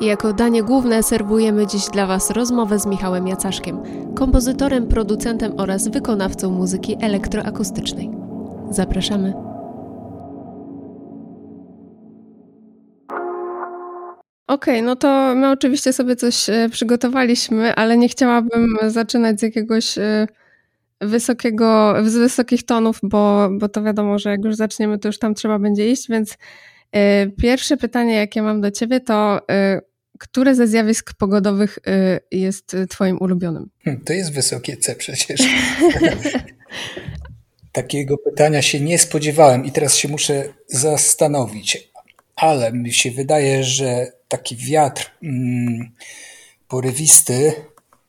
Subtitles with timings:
[0.00, 3.78] Jako danie główne serwujemy dziś dla Was rozmowę z Michałem Jacaszkiem,
[4.14, 8.10] kompozytorem, producentem oraz wykonawcą muzyki elektroakustycznej.
[8.70, 9.32] Zapraszamy.
[14.46, 19.42] Okej, okay, no to my oczywiście sobie coś e, przygotowaliśmy, ale nie chciałabym zaczynać z
[19.42, 20.26] jakiegoś e,
[21.00, 25.34] wysokiego, z wysokich tonów, bo, bo to wiadomo, że jak już zaczniemy, to już tam
[25.34, 26.38] trzeba będzie iść, więc
[27.38, 29.40] pierwsze pytanie, jakie mam do ciebie, to
[30.18, 31.78] które ze zjawisk pogodowych
[32.30, 33.70] jest twoim ulubionym?
[33.84, 35.40] Hmm, to jest wysokie C przecież.
[37.72, 41.90] Takiego pytania się nie spodziewałem i teraz się muszę zastanowić,
[42.36, 45.90] ale mi się wydaje, że taki wiatr mm,
[46.68, 47.52] porywisty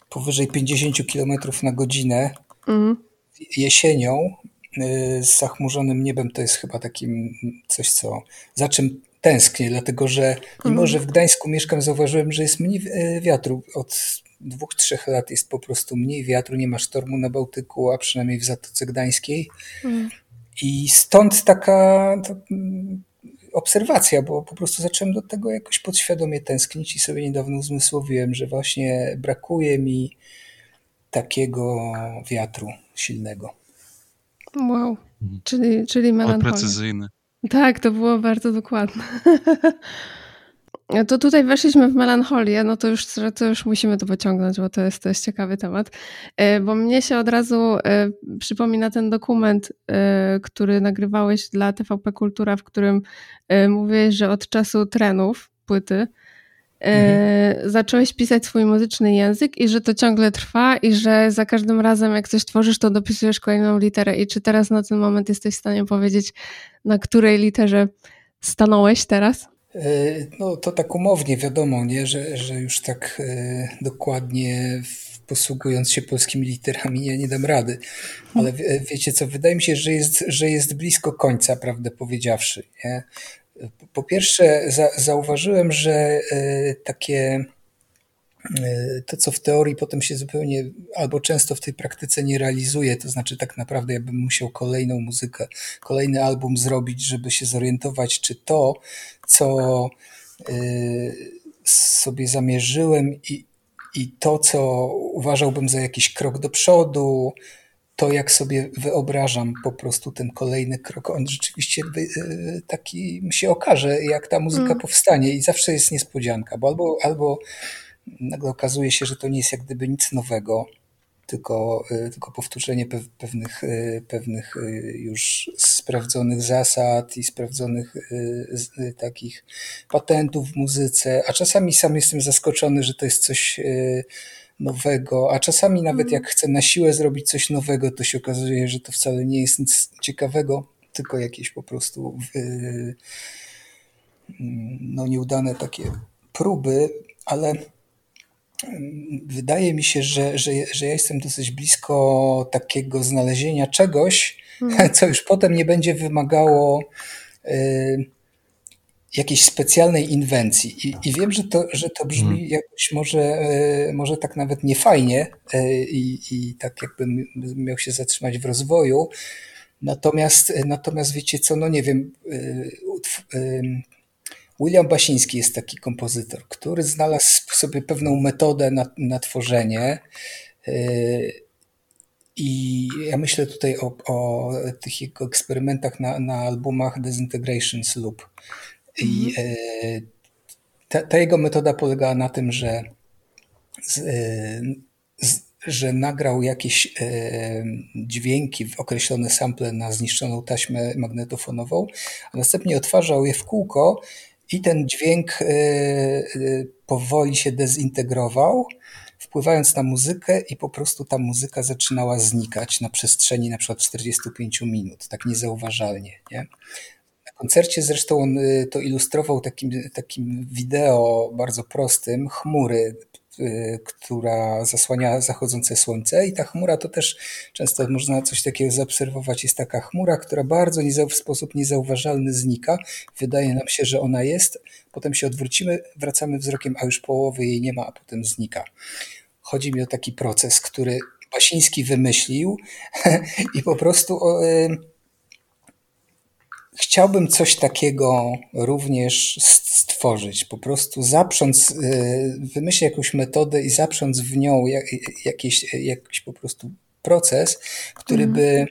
[0.09, 1.31] powyżej 50 km
[1.63, 2.29] na godzinę
[2.67, 3.03] mm.
[3.57, 4.35] jesienią
[5.21, 7.33] z zachmurzonym niebem to jest chyba takim
[7.67, 8.21] coś, co
[8.55, 10.87] za czym tęsknię, dlatego że mimo, mm.
[10.87, 12.81] że w Gdańsku mieszkam, zauważyłem, że jest mniej
[13.17, 13.63] y, wiatru.
[13.75, 17.97] Od dwóch, trzech lat jest po prostu mniej wiatru, nie ma sztormu na Bałtyku, a
[17.97, 19.49] przynajmniej w Zatoce Gdańskiej.
[19.85, 20.09] Mm.
[20.61, 22.15] I stąd taka
[23.53, 28.47] obserwacja, bo po prostu zacząłem do tego jakoś podświadomie tęsknić i sobie niedawno uzmysłowiłem, że
[28.47, 30.17] właśnie brakuje mi
[31.11, 31.93] takiego
[32.29, 33.53] wiatru silnego.
[34.55, 35.41] Wow, mhm.
[35.43, 36.51] czyli, czyli melancholia.
[36.51, 37.07] precyzyjny.
[37.49, 39.03] Tak, to było bardzo dokładne.
[41.07, 44.81] To tutaj weszliśmy w melancholię, no to już, to już musimy to pociągnąć, bo to
[44.81, 45.91] jest, to jest ciekawy temat.
[46.37, 52.11] E, bo mnie się od razu e, przypomina ten dokument, e, który nagrywałeś dla TVP
[52.11, 53.01] Kultura, w którym
[53.69, 56.07] mówiłeś, że od czasu trenów płyty
[56.93, 57.69] mhm.
[57.69, 62.15] zacząłeś pisać swój muzyczny język i że to ciągle trwa i że za każdym razem
[62.15, 64.15] jak coś tworzysz, to dopisujesz kolejną literę.
[64.15, 66.33] I czy teraz na ten moment jesteś w stanie powiedzieć,
[66.85, 67.87] na której literze
[68.41, 69.47] stanąłeś teraz?
[69.75, 69.81] E,
[70.39, 72.07] no to tak umownie wiadomo, nie?
[72.07, 74.81] Że, że już tak e, dokładnie
[75.27, 77.77] posługując się polskimi literami nie, nie dam rady.
[78.33, 82.63] Ale wie, wiecie co, wydaje mi się, że jest, że jest blisko końca, prawdę powiedziawszy.
[82.85, 83.03] Nie?
[83.93, 85.93] Po pierwsze za, zauważyłem, że
[86.31, 87.45] e, takie
[88.59, 90.63] E, to, co w teorii potem się zupełnie
[90.95, 94.99] albo często w tej praktyce nie realizuje, to znaczy tak naprawdę ja bym musiał kolejną
[94.99, 95.47] muzykę,
[95.79, 98.73] kolejny album zrobić, żeby się zorientować, czy to,
[99.27, 99.89] co
[100.49, 100.53] e,
[101.63, 103.45] sobie zamierzyłem i,
[103.95, 107.33] i to, co uważałbym za jakiś krok do przodu,
[107.95, 114.03] to jak sobie wyobrażam po prostu ten kolejny krok, on rzeczywiście e, taki się okaże,
[114.03, 114.79] jak ta muzyka mm.
[114.79, 117.39] powstanie i zawsze jest niespodzianka, bo albo, albo
[118.19, 120.65] nagle okazuje się, że to nie jest jak gdyby nic nowego,
[121.25, 122.85] tylko, y, tylko powtórzenie
[123.17, 124.53] pewnych, y, pewnych
[124.93, 127.95] już sprawdzonych zasad i sprawdzonych
[128.97, 129.45] takich
[129.89, 133.59] patentów w muzyce, a czasami sam jestem zaskoczony, że to jest coś
[134.59, 136.13] nowego, a czasami nawet mm.
[136.13, 139.59] jak chcę na siłę zrobić coś nowego, to się okazuje, że to wcale nie jest
[139.59, 142.17] nic ciekawego, tylko jakieś po prostu
[144.79, 145.83] no, nieudane takie
[146.33, 146.89] próby,
[147.25, 147.53] ale
[149.25, 154.89] wydaje mi się, że, że, że ja jestem dosyć blisko takiego znalezienia czegoś, hmm.
[154.93, 156.83] co już potem nie będzie wymagało
[157.45, 158.14] y,
[159.17, 160.87] jakiejś specjalnej inwencji.
[160.87, 162.47] I, I, wiem, że to, że to brzmi hmm.
[162.47, 163.49] jakoś może,
[163.89, 169.09] y, może tak nawet niefajnie y, i, i tak jakbym miał się zatrzymać w rozwoju.
[169.81, 172.11] Natomiast, natomiast wiecie co, no nie wiem,
[174.59, 179.99] William Basiński jest taki kompozytor, który znalazł sobie pewną metodę na, na tworzenie.
[182.35, 184.51] I ja myślę tutaj o, o
[184.81, 188.29] tych jego eksperymentach na, na albumach Disintegrations Loop.
[189.01, 189.47] I mhm.
[189.83, 190.01] yy,
[190.87, 192.83] ta, ta, jego metoda polegała na tym, że,
[193.83, 194.75] z, yy,
[195.17, 196.93] z, że nagrał jakieś
[197.95, 201.87] dźwięki w określone sample na zniszczoną taśmę magnetofonową,
[202.31, 204.01] a następnie odtwarzał je w kółko
[204.51, 206.23] i ten dźwięk e, e,
[206.85, 208.67] powoli się dezintegrował,
[209.19, 214.61] wpływając na muzykę i po prostu ta muzyka zaczynała znikać na przestrzeni na przykład 45
[214.61, 216.11] minut, tak niezauważalnie.
[216.31, 216.47] Nie?
[217.35, 222.95] Koncercie zresztą on e, to ilustrował takim, takim wideo bardzo prostym, chmury
[223.39, 227.17] Y, która zasłania zachodzące słońce i ta chmura to też
[227.53, 229.43] często można coś takiego zaobserwować.
[229.43, 232.77] Jest taka chmura, która bardzo w sposób niezauważalny znika.
[233.19, 237.61] Wydaje nam się, że ona jest, potem się odwrócimy, wracamy wzrokiem, a już połowy jej
[237.61, 238.63] nie ma, a potem znika.
[239.41, 240.99] Chodzi mi o taki proces, który
[241.33, 242.57] Basiński wymyślił
[243.55, 244.19] i po prostu
[246.75, 250.45] chciałbym coś takiego również stworzyć.
[250.45, 254.63] Po prostu zaprząc, y, wymyślić jakąś metodę i zaprząc w nią
[255.25, 257.59] jakiś, jakiś po prostu proces,
[257.95, 258.35] który mm.
[258.35, 258.65] by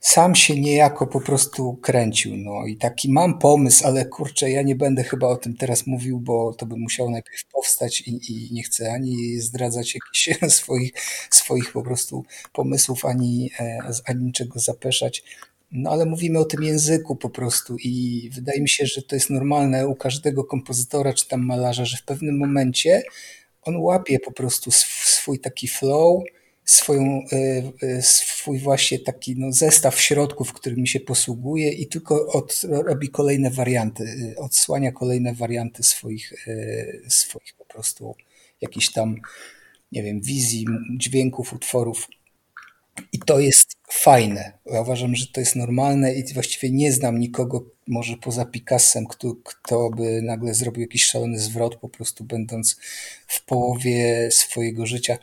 [0.00, 2.36] sam się niejako po prostu kręcił.
[2.36, 6.20] No i taki mam pomysł, ale kurczę, ja nie będę chyba o tym teraz mówił,
[6.20, 10.28] bo to by musiało najpierw powstać i, i nie chcę ani zdradzać jakichś
[10.58, 10.92] swoich,
[11.30, 15.22] swoich po prostu pomysłów, ani, e, ani niczego zapeszać.
[15.72, 19.30] No ale mówimy o tym języku po prostu i wydaje mi się, że to jest
[19.30, 23.02] normalne u każdego kompozytora czy tam malarza, że w pewnym momencie
[23.62, 26.22] on łapie po prostu swój taki flow,
[26.64, 32.60] swoją, e, e, swój właśnie taki no, zestaw środków, którymi się posługuje i tylko od,
[32.70, 36.32] robi kolejne warianty, e, odsłania kolejne warianty swoich,
[37.08, 38.14] swoich po prostu
[38.60, 39.16] jakichś tam,
[39.92, 40.66] nie wiem, wizji,
[40.96, 42.08] dźwięków, utworów.
[43.12, 44.52] I to jest fajne.
[44.66, 49.34] Ja uważam, że to jest normalne i właściwie nie znam nikogo, może poza Picassem, kto,
[49.44, 52.76] kto by nagle zrobił jakiś szalony zwrot, po prostu będąc
[53.26, 55.18] w połowie swojego życia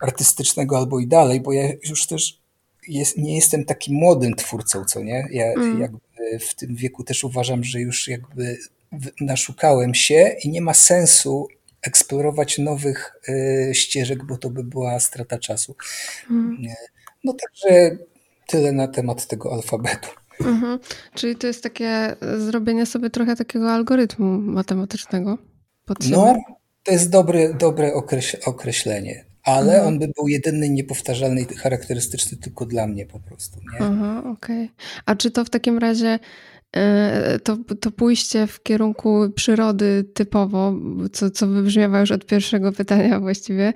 [0.00, 2.40] artystycznego albo i dalej, bo ja już też
[2.88, 5.28] jest, nie jestem takim młodym twórcą, co nie?
[5.30, 5.80] Ja mm.
[5.80, 8.58] jakby w tym wieku też uważam, że już jakby
[9.20, 11.48] naszukałem się i nie ma sensu
[11.82, 15.76] eksplorować nowych y, ścieżek, bo to by była strata czasu.
[16.30, 16.56] Mm.
[17.24, 17.98] No także
[18.46, 20.08] tyle na temat tego alfabetu.
[20.40, 20.78] Mhm.
[21.14, 25.38] Czyli to jest takie zrobienie sobie trochę takiego algorytmu matematycznego.
[26.10, 26.36] No,
[26.82, 27.92] to jest dobre, dobre
[28.44, 29.86] określenie ale mhm.
[29.86, 33.60] on by był jedyny, niepowtarzalny i charakterystyczny tylko dla mnie po prostu.
[33.72, 33.86] Nie?
[33.86, 34.64] Aha, okej.
[34.64, 34.68] Okay.
[35.06, 36.18] A czy to w takim razie e,
[37.44, 40.74] to, to pójście w kierunku przyrody typowo,
[41.12, 43.72] co, co wybrzmiewa już od pierwszego pytania właściwie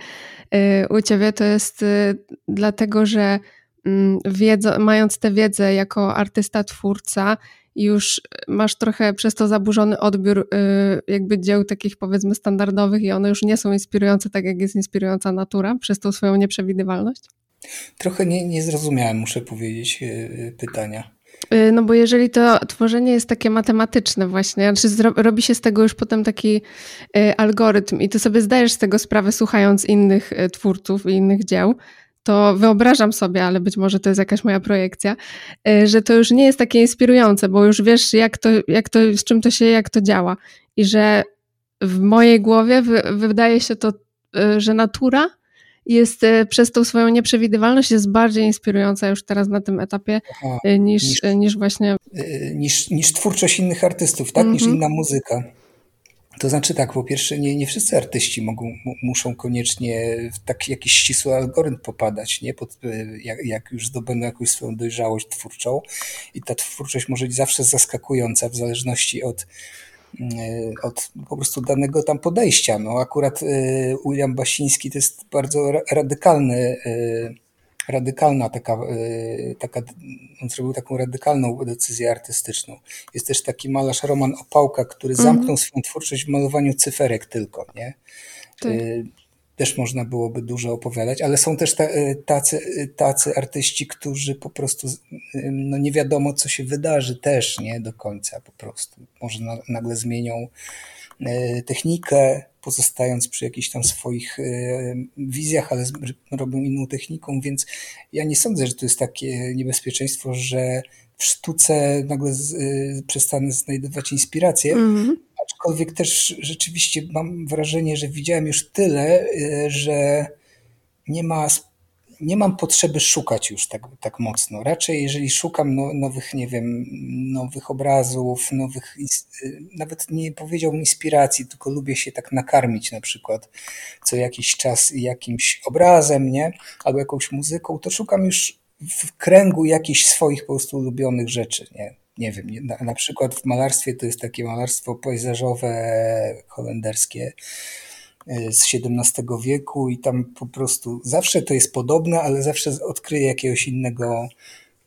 [0.50, 2.15] e, u ciebie, to jest e,
[2.49, 3.39] dlatego, że
[3.85, 7.37] mm, wiedzo, mając tę wiedzę jako artysta, twórca,
[7.77, 10.49] już masz trochę przez to zaburzony odbiór
[11.09, 15.33] jakby dzieł takich powiedzmy standardowych i one już nie są inspirujące tak, jak jest inspirująca
[15.33, 17.23] natura przez tą swoją nieprzewidywalność?
[17.99, 20.05] Trochę nie, nie zrozumiałem, muszę powiedzieć,
[20.59, 21.18] pytania.
[21.55, 25.82] Y, no bo jeżeli to tworzenie jest takie matematyczne właśnie, znaczy robi się z tego
[25.82, 26.62] już potem taki
[27.37, 31.75] algorytm i ty sobie zdajesz z tego sprawę słuchając innych twórców i innych dzieł,
[32.23, 35.17] to wyobrażam sobie, ale być może to jest jakaś moja projekcja,
[35.85, 39.25] że to już nie jest takie inspirujące, bo już wiesz, jak to, jak to, z
[39.25, 40.37] czym to się, jak to działa.
[40.76, 41.23] I że
[41.81, 42.82] w mojej głowie
[43.12, 43.93] wydaje się to,
[44.56, 45.31] że natura
[45.88, 50.58] jest e, przez tą swoją nieprzewidywalność jest bardziej inspirująca już teraz na tym etapie Aha,
[50.79, 51.96] niż, niż, niż, właśnie.
[52.55, 54.44] Niż, niż twórczość innych artystów, tak?
[54.44, 54.55] Mm -hmm.
[54.55, 54.76] Niż mhm.
[54.76, 55.44] inna muzyka.
[56.38, 60.93] To znaczy tak, po pierwsze nie, nie wszyscy artyści mogą, muszą koniecznie w taki jakiś
[60.93, 62.55] ścisły algorytm popadać, nie?
[62.55, 65.81] Pod, e, jak, jak już zdobędą jakąś swoją dojrzałość twórczą
[66.34, 69.46] i ta twórczość może być zawsze zaskakująca w zależności od, e,
[70.82, 72.78] od po prostu danego tam podejścia.
[72.78, 73.46] No akurat e,
[74.06, 76.76] William Basiński to jest bardzo radykalny
[77.88, 78.78] radykalna taka,
[79.58, 79.82] taka,
[80.43, 82.76] on zrobił taką radykalną decyzję artystyczną.
[83.14, 85.28] Jest też taki malarz Roman Opałka, który mhm.
[85.28, 87.94] zamknął swoją twórczość w malowaniu cyferek tylko, nie?
[88.60, 88.72] Tak.
[89.58, 94.50] E, też można byłoby dużo opowiadać, ale są też e, tacy, tacy artyści, którzy po
[94.50, 94.88] prostu
[95.52, 99.00] no nie wiadomo, co się wydarzy też, nie do końca po prostu.
[99.22, 99.38] Może
[99.69, 100.48] nagle zmienią
[101.67, 104.43] technikę, pozostając przy jakichś tam swoich e,
[105.17, 105.84] wizjach, ale
[106.31, 107.67] robią inną techniką, więc
[108.12, 110.82] ja nie sądzę, że to jest takie niebezpieczeństwo, że
[111.19, 115.15] w sztuce nagle z, e, przestanę znajdować inspirację, mm-hmm.
[115.44, 120.27] aczkolwiek też rzeczywiście mam wrażenie, że widziałem już tyle, e, że
[121.08, 121.48] nie ma
[122.20, 124.63] nie mam potrzeby szukać już tak, tak mocno.
[124.63, 126.84] Raczej jeżeli szukam no, nowych, nie wiem,
[127.32, 128.96] nowych obrazów, nowych,
[129.43, 133.48] y, nawet nie powiedziałbym inspiracji, tylko lubię się tak nakarmić na przykład
[134.05, 136.53] co jakiś czas jakimś obrazem, nie?
[136.84, 141.94] Albo jakąś muzyką, to szukam już w kręgu jakichś swoich po prostu ulubionych rzeczy, nie?
[142.19, 145.94] Nie wiem, na, na przykład w malarstwie to jest takie malarstwo pejzażowe
[146.49, 147.32] holenderskie,
[148.29, 153.27] E, z XVII wieku i tam po prostu zawsze to jest podobne, ale zawsze odkryję
[153.27, 154.29] jakiegoś innego,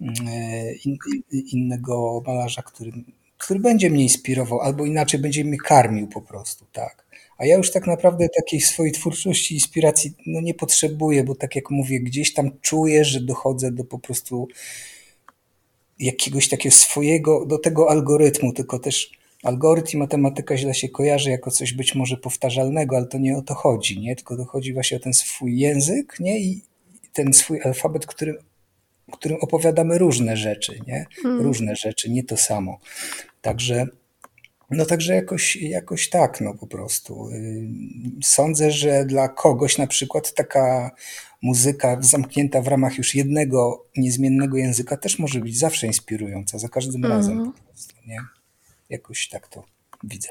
[0.01, 0.97] mm, e, in,
[1.31, 2.91] innego malarza, który,
[3.37, 7.05] który będzie mnie inspirował, albo inaczej będzie mnie karmił po prostu, tak.
[7.41, 11.69] A ja już tak naprawdę takiej swojej twórczości, inspiracji no nie potrzebuję, bo tak jak
[11.69, 14.47] mówię, gdzieś tam czuję, że dochodzę do po prostu
[15.99, 19.11] jakiegoś takiego swojego, do tego algorytmu, tylko też
[19.43, 23.41] algorytm i matematyka źle się kojarzy jako coś być może powtarzalnego, ale to nie o
[23.41, 24.15] to chodzi, nie?
[24.15, 26.39] Tylko to chodzi właśnie o ten swój język, nie?
[26.39, 26.61] I
[27.13, 28.35] ten swój alfabet, którym,
[29.11, 31.05] którym opowiadamy różne rzeczy, nie?
[31.23, 31.41] Hmm.
[31.41, 32.79] Różne rzeczy, nie to samo.
[33.41, 33.87] Także
[34.71, 37.29] No także jakoś, jakoś tak, no po prostu.
[37.29, 37.69] Y,
[38.23, 40.91] sądzę, że dla kogoś na przykład taka
[41.41, 47.05] muzyka zamknięta w ramach już jednego niezmiennego języka też może być zawsze inspirująca, za każdym
[47.05, 47.13] mhm.
[47.13, 48.17] razem po prostu, nie?
[48.89, 49.63] Jakoś tak to
[50.03, 50.29] widzę.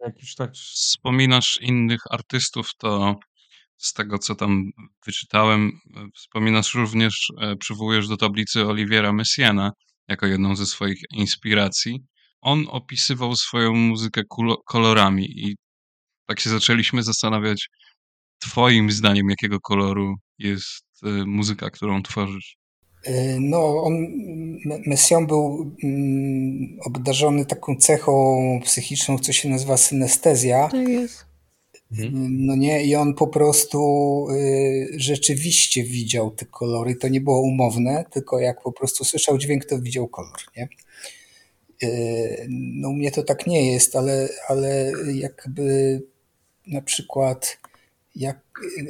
[0.00, 3.16] Jak już tak wspominasz innych artystów, to
[3.76, 4.70] z tego, co tam
[5.06, 5.72] wyczytałem,
[6.14, 9.72] wspominasz również, e, przywołujesz do tablicy Oliviera Messiana
[10.08, 12.04] jako jedną ze swoich inspiracji.
[12.42, 14.22] On opisywał swoją muzykę
[14.66, 15.56] kolorami i
[16.26, 17.68] tak się zaczęliśmy zastanawiać,
[18.38, 22.56] twoim zdaniem, jakiego koloru jest e, muzyka, którą tworzysz?
[23.04, 24.06] E, no, on,
[24.86, 30.68] Messiaen był mm, obdarzony taką cechą psychiczną, co się nazywa synestezja.
[30.68, 31.30] Tak jest.
[31.92, 32.46] Mhm.
[32.46, 33.80] No nie, i on po prostu
[34.30, 36.96] y, rzeczywiście widział te kolory.
[36.96, 40.68] To nie było umowne, tylko jak po prostu słyszał dźwięk, to widział kolor, nie?
[41.82, 46.02] Y, no u mnie to tak nie jest, ale, ale jakby
[46.66, 47.58] na przykład
[48.16, 48.40] jak,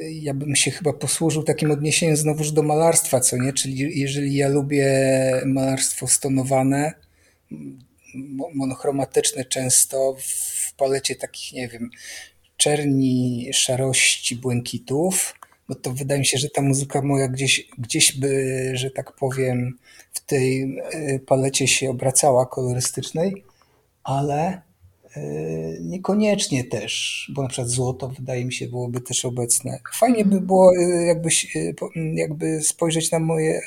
[0.09, 3.53] ja bym się chyba posłużył takim odniesieniem znowuż do malarstwa, co nie?
[3.53, 4.87] Czyli jeżeli ja lubię
[5.45, 6.93] malarstwo stonowane,
[8.53, 11.89] monochromatyczne często w palecie takich, nie wiem,
[12.57, 15.33] czerni, szarości, błękitów,
[15.71, 19.77] no to wydaje mi się, że ta muzyka moja gdzieś, gdzieś by, że tak powiem,
[20.13, 23.43] w tej e, palecie się obracała kolorystycznej,
[24.03, 24.61] ale
[25.15, 25.21] e,
[25.81, 29.79] niekoniecznie też, bo na przykład złoto wydaje mi się byłoby też obecne.
[29.93, 31.29] Fajnie by było e, jakby,
[32.13, 33.61] jakby spojrzeć na moje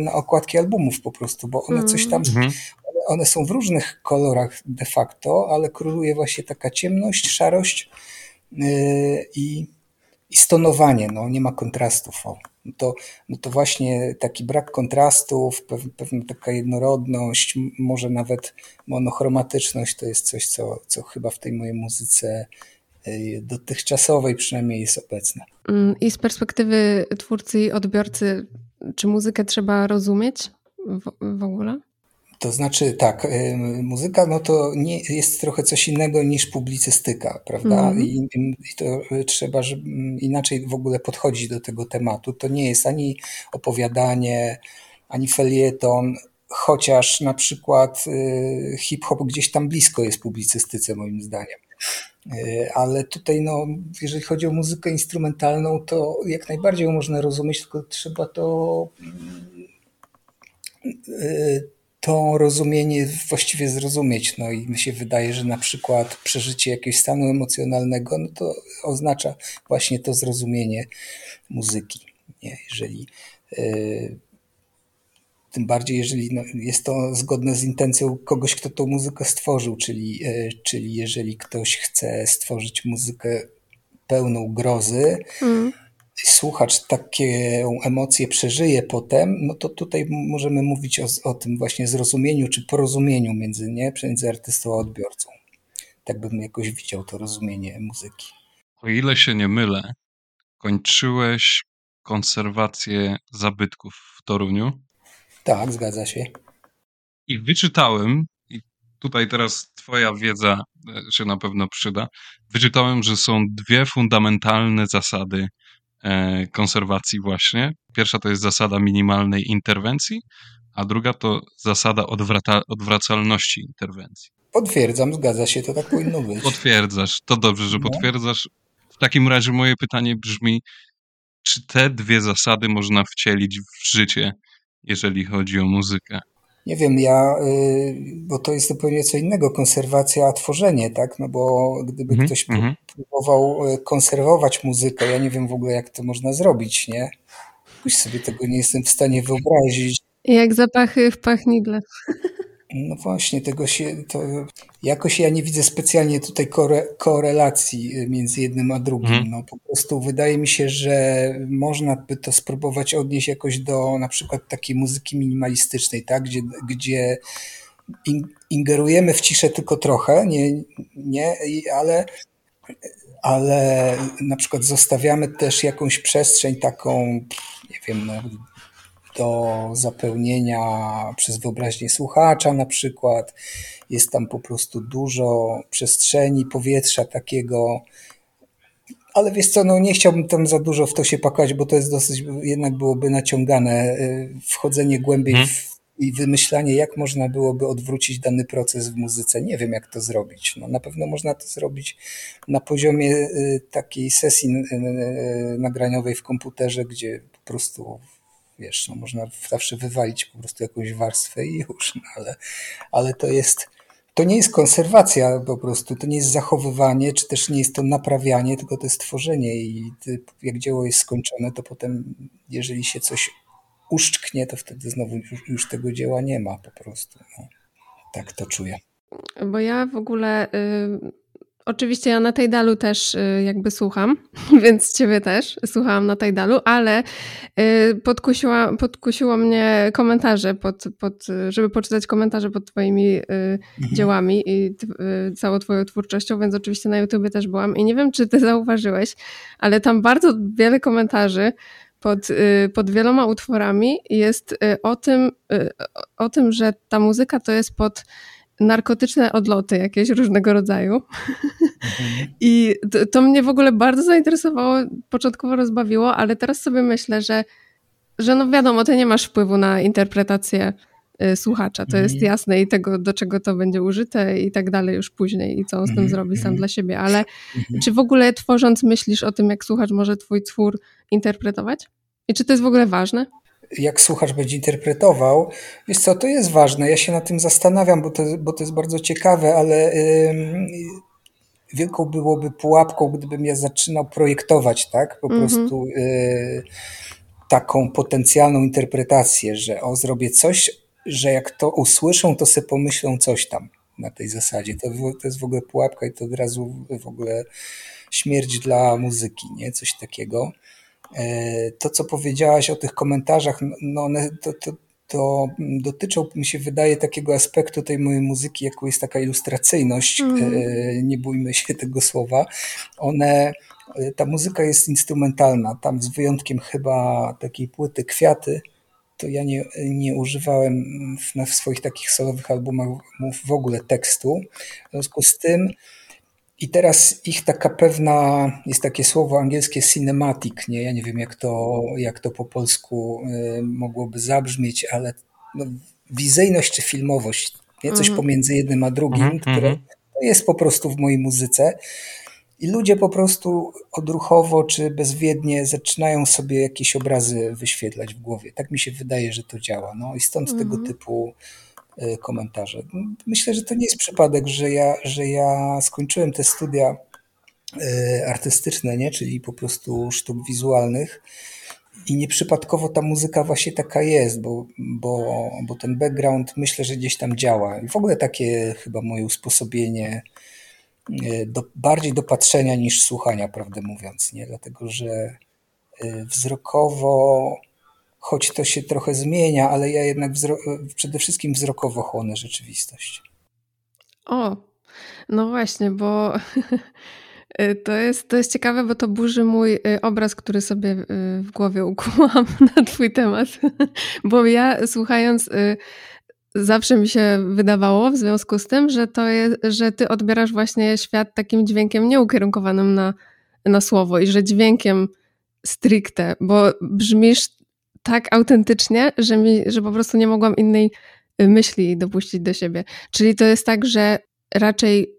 [0.00, 2.52] na okładki albumów po prostu, bo one coś tam, mhm.
[3.06, 7.90] one są w różnych kolorach de facto, ale króluje właśnie taka ciemność, szarość,
[8.52, 9.66] Y, i,
[10.30, 12.26] i stonowanie, no, nie ma kontrastów.
[12.26, 12.38] O.
[12.64, 12.94] No to,
[13.28, 15.62] no to właśnie taki brak kontrastów,
[15.96, 18.54] pewna taka jednorodność, może nawet
[18.86, 22.46] monochromatyczność to jest coś, co, co chyba w tej mojej muzyce
[23.08, 25.44] y, dotychczasowej przynajmniej jest obecne.
[25.68, 28.46] Mm, I z perspektywy twórcy i odbiorcy,
[28.96, 30.50] czy muzykę trzeba rozumieć
[30.86, 31.80] w, w ogóle?
[32.38, 33.26] To znaczy tak,
[33.82, 37.90] muzyka no to nie, jest trochę coś innego niż publicystyka, prawda?
[37.90, 38.02] Mm.
[38.02, 39.90] I, I, to trzeba żeby
[40.20, 42.32] inaczej w ogóle podchodzić do tego tematu.
[42.32, 43.16] To nie jest ani
[43.52, 44.58] opowiadanie,
[45.08, 46.16] ani felieton,
[46.48, 51.58] chociaż na przykład y, hip-hop gdzieś tam blisko jest publicystyce moim zdaniem.
[52.32, 53.66] Y, ale tutaj, no,
[54.02, 58.88] jeżeli chodzi o muzykę instrumentalną, to jak najbardziej ją można rozumieć, tylko trzeba to
[62.00, 64.38] to rozumienie właściwie zrozumieć.
[64.38, 69.34] No i mi się wydaje, że na przykład przeżycie jakiegoś stanu emocjonalnego, no to oznacza
[69.68, 70.86] właśnie to zrozumienie
[71.50, 72.00] muzyki.
[72.42, 72.58] Nie?
[72.70, 73.06] Jeżeli
[73.52, 74.18] yy,
[75.52, 80.18] tym bardziej, jeżeli no, jest to zgodne z intencją kogoś, kto tą muzykę stworzył, czyli,
[80.18, 83.42] yy, czyli jeżeli ktoś chce stworzyć muzykę
[84.06, 85.72] pełną grozy, mm
[86.24, 92.48] słuchacz takie emocje przeżyje potem, no to tutaj możemy mówić o, o tym właśnie zrozumieniu
[92.48, 95.30] czy porozumieniu między, nie, między artystą a odbiorcą.
[96.04, 98.26] Tak bym jakoś widział to rozumienie muzyki.
[98.82, 99.92] O ile się nie mylę,
[100.58, 101.62] kończyłeś
[102.02, 104.72] konserwację zabytków w Toruniu.
[105.44, 106.24] Tak, zgadza się.
[107.26, 108.60] I wyczytałem, i
[108.98, 112.08] tutaj teraz Twoja wiedza e, się na pewno przyda.
[112.50, 115.48] Wyczytałem, że są dwie fundamentalne zasady
[116.52, 117.72] konserwacji właśnie.
[117.96, 120.20] Pierwsza to jest zasada minimalnej interwencji,
[120.74, 124.30] a druga to zasada odwraca odwracalności interwencji.
[124.52, 126.42] Potwierdzam, zgadza się, to tak powinno być.
[126.42, 127.90] Potwierdzasz, to dobrze, że no.
[127.90, 128.48] potwierdzasz.
[128.90, 130.62] W takim razie moje pytanie brzmi,
[131.42, 134.32] czy te dwie zasady można wcielić w życie,
[134.82, 136.20] jeżeli chodzi o muzykę?
[136.68, 141.18] Nie wiem, ja, y, bo to jest zupełnie co innego, konserwacja, a tworzenie, tak?
[141.18, 142.26] No bo gdyby mm -hmm.
[142.26, 142.74] ktoś mhm.
[142.94, 147.10] próbował y, konserwować muzykę, ja nie wiem w ogóle, jak to można zrobić, nie?
[147.76, 150.00] Jakoś sobie tego nie jestem w stanie wyobrazić.
[150.24, 151.80] Jak zapachy w pachnidle.
[152.74, 154.22] No właśnie, tego się, to
[154.82, 159.12] jakoś ja nie widzę specjalnie tutaj kore, korelacji y, między jednym a drugim.
[159.12, 159.30] Mhm.
[159.30, 164.08] No po prostu wydaje mi się, że można by to spróbować odnieść jakoś do na
[164.08, 166.22] przykład takiej muzyki minimalistycznej, tak?
[166.22, 167.18] Gdzie, gdzie
[168.50, 170.62] ingerujemy w ciszę tylko trochę, nie,
[170.96, 171.34] nie,
[171.74, 172.04] ale,
[173.22, 177.06] ale na przykład zostawiamy też jakąś przestrzeń taką,
[177.70, 178.10] nie wiem,
[179.18, 180.60] do zapełnienia
[181.16, 183.34] przez wyobraźnię słuchacza na przykład.
[183.90, 187.80] Jest tam po prostu dużo przestrzeni, powietrza takiego.
[189.14, 191.76] Ale wiesz co, no nie chciałbym tam za dużo w to się pakować, bo to
[191.76, 195.48] jest dosyć, jednak byłoby naciągane y, wchodzenie głębiej hmm.
[195.48, 199.42] w, i wymyślanie, jak można byłoby odwrócić dany proces w muzyce.
[199.42, 200.54] Nie wiem, jak to zrobić.
[200.56, 201.96] No, na pewno można to zrobić
[202.48, 208.00] na poziomie y, takiej sesji y, nagraniowej w komputerze, gdzie po prostu
[208.58, 212.36] wiesz, no, można zawsze wywalić po prostu jakąś warstwę i już, no, ale,
[212.92, 213.68] ale to jest
[214.18, 217.82] to nie jest konserwacja po prostu, to nie jest zachowywanie, czy też nie jest to
[217.82, 219.92] naprawianie, tylko to jest tworzenie i
[220.42, 222.14] jak dzieło jest skończone, to potem
[222.48, 223.30] jeżeli się coś
[223.90, 227.18] uszczknie, to wtedy znowu już, już tego dzieła nie ma po prostu.
[227.38, 227.48] No.
[228.14, 228.78] Tak to czuję.
[229.46, 231.12] Bo ja w ogóle y,
[231.68, 234.16] Oczywiście ja na Tajdalu też y, jakby słucham,
[234.62, 237.02] więc ciebie też słuchałam na Tajdalu, ale
[237.60, 243.94] y, podkusiła, podkusiło mnie komentarze, pod, pod, żeby poczytać komentarze pod twoimi y, mhm.
[243.94, 244.76] dziełami i
[245.36, 249.16] całą twoją twórczością, więc oczywiście na YouTubie też byłam i nie wiem, czy ty zauważyłeś,
[249.58, 251.52] ale tam bardzo wiele komentarzy
[252.00, 252.28] pod,
[252.74, 255.30] pod wieloma utworami jest o tym,
[256.16, 258.04] o tym, że ta muzyka to jest pod
[258.60, 260.94] narkotyczne odloty jakieś różnego rodzaju.
[260.94, 262.28] Mhm.
[262.40, 264.76] I to, to, mnie w ogóle bardzo zainteresowało,
[265.10, 267.44] początkowo rozbawiło, ale teraz sobie myślę, że,
[268.18, 270.72] że no wiadomo, ty nie masz wpływu na interpretację
[271.22, 272.32] y, słuchacza, to jest mhm.
[272.32, 275.78] jasne i tego, do czego to będzie użyte i tak dalej już później i co
[275.78, 276.08] on z tym mhm.
[276.08, 277.24] zrobi sam dla siebie, ale
[277.82, 281.88] czy w ogóle tworząc myślisz o tym, jak słuchacz może twój twór interpretować?
[282.28, 283.26] I czy to jest w ogóle ważne?
[283.78, 285.50] Jak słuchacz będzie interpretował.
[285.88, 286.90] Wiesz co, to jest ważne.
[286.90, 290.66] Ja się na tym zastanawiam, bo to, bo to jest bardzo ciekawe, ale yy,
[291.74, 295.20] wielką byłoby pułapką, gdybym ja zaczynał projektować, tak?
[295.20, 295.48] Po mm -hmm.
[295.48, 296.62] prostu yy,
[297.48, 300.70] taką potencjalną interpretację, że o, zrobię coś,
[301.06, 304.74] że jak to usłyszą, to sobie pomyślą coś tam na tej zasadzie.
[304.74, 304.88] To,
[305.20, 307.44] to jest w ogóle pułapka i to od razu w ogóle
[308.10, 309.72] śmierć dla muzyki, nie?
[309.72, 310.52] Coś takiego.
[311.14, 314.72] E, to, co powiedziałaś o tych komentarzach, no one to, to,
[315.06, 321.08] to dotyczą, mi się wydaje, takiego aspektu tej mojej muzyki, jaką jest taka ilustracyjność, mm.
[321.08, 322.46] nie bójmy się tego słowa.
[322.98, 323.52] One,
[323.96, 328.60] e, ta muzyka jest instrumentalna, tam z wyjątkiem chyba takiej płyty Kwiaty,
[329.16, 330.84] to ja nie, nie używałem
[331.16, 332.88] w, w swoich takich solowych albumach
[333.46, 334.40] w ogóle tekstu.
[334.88, 335.68] W związku z tym
[336.60, 340.82] i teraz ich taka pewna, jest takie słowo angielskie cinematic, nie?
[340.82, 343.22] Ja nie wiem, jak to, jak to po polsku
[343.58, 345.14] y, mogłoby zabrzmieć, ale
[345.54, 345.64] no,
[346.10, 347.92] wizyjność czy filmowość, nie?
[347.92, 348.16] Coś mm.
[348.16, 349.40] pomiędzy jednym a drugim, mm -hmm.
[349.40, 349.76] które
[350.22, 351.78] jest po prostu w mojej muzyce.
[352.60, 358.52] I ludzie po prostu odruchowo czy bezwiednie zaczynają sobie jakieś obrazy wyświetlać w głowie.
[358.52, 359.94] Tak mi się wydaje, że to działa.
[359.94, 360.62] No i stąd mm -hmm.
[360.62, 360.94] tego mhm.
[360.94, 361.34] typu
[362.20, 362.82] komentarze.
[363.26, 366.96] Myślę, że to nie jest przypadek, że ja, że ja skończyłem te studia
[367.76, 369.10] y, artystyczne, nie?
[369.10, 371.22] czyli po prostu sztuk wizualnych.
[372.06, 377.16] I nieprzypadkowo ta muzyka właśnie taka jest, bo, bo, bo ten background myślę, że gdzieś
[377.16, 377.78] tam działa.
[377.78, 380.22] I w ogóle takie chyba moje usposobienie
[381.22, 384.46] y, do, bardziej do patrzenia niż słuchania, prawdę mówiąc, nie?
[384.46, 385.36] Dlatego, że
[386.24, 387.56] wzrokowo
[388.18, 390.32] choć to się trochę zmienia, ale ja jednak
[390.94, 393.22] przede wszystkim wzrokowo chłonę rzeczywistość.
[394.26, 394.56] O,
[395.28, 396.32] no właśnie, bo
[397.84, 401.06] to jest, to jest ciekawe, bo to burzy mój y, obraz, który sobie y,
[401.42, 403.48] w głowie ukułam na Twój temat.
[404.24, 405.76] Bo ja słuchając, y,
[406.54, 410.98] zawsze mi się wydawało w związku z tym, że to jest, że Ty odbierasz właśnie
[410.98, 413.14] świat takim dźwiękiem nieukierunkowanym na,
[413.64, 415.08] na słowo i że dźwiękiem
[415.66, 417.57] stricte, bo brzmisz
[418.08, 420.90] tak autentycznie, że, mi, że po prostu nie mogłam innej
[421.42, 422.84] y, myśli dopuścić do siebie.
[423.10, 424.18] Czyli to jest tak, że
[424.54, 425.14] raczej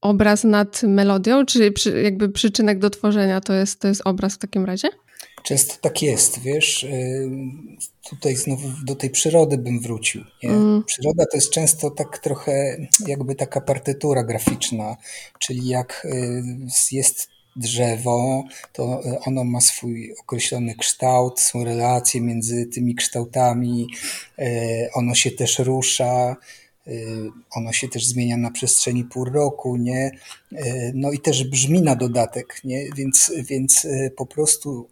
[0.00, 4.38] obraz nad melodią, czy przy, jakby przyczynek do tworzenia to jest, to jest obraz w
[4.38, 4.88] takim razie?
[5.42, 6.82] Często tak jest, wiesz.
[6.84, 7.30] Y,
[8.10, 10.24] tutaj znowu do tej przyrody bym wrócił.
[10.42, 10.84] Mm.
[10.86, 14.96] Przyroda to jest często tak trochę jakby taka partytura graficzna,
[15.38, 16.42] czyli jak y,
[16.92, 23.86] jest drzewo, to e, ono ma swój określony kształt, są relacje między tymi kształtami,
[24.38, 26.36] e, ono się też rusza,
[26.86, 26.92] e,
[27.50, 30.10] ono się też zmienia na przestrzeni pół roku, nie?
[30.94, 32.84] No i też brzmi na dodatek, nie?
[32.96, 33.86] Więc, więc
[34.16, 34.88] po prostu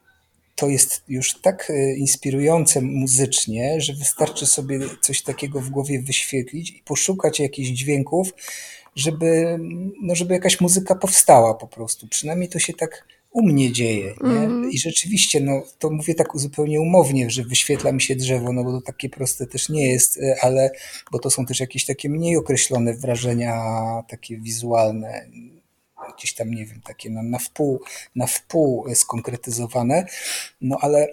[0.54, 6.82] to jest już tak inspirujące muzycznie, że wystarczy sobie coś takiego w głowie wyświetlić i
[6.84, 8.32] poszukać jakichś dźwięków,
[8.96, 9.58] żeby,
[10.02, 12.08] no żeby jakaś muzyka powstała po prostu.
[12.08, 14.14] Przynajmniej to się tak u mnie dzieje.
[14.20, 14.30] Nie?
[14.30, 14.70] Mm.
[14.70, 18.72] I rzeczywiście, no to mówię tak zupełnie umownie, że wyświetla mi się drzewo, no bo
[18.72, 20.70] to takie proste też nie jest, e, ale
[21.12, 23.54] bo to są też jakieś takie mniej określone wrażenia,
[24.08, 25.26] takie wizualne.
[26.18, 27.80] gdzieś tam, nie wiem, takie na, na, wpół,
[28.16, 30.06] na wpół skonkretyzowane,
[30.60, 31.08] no ale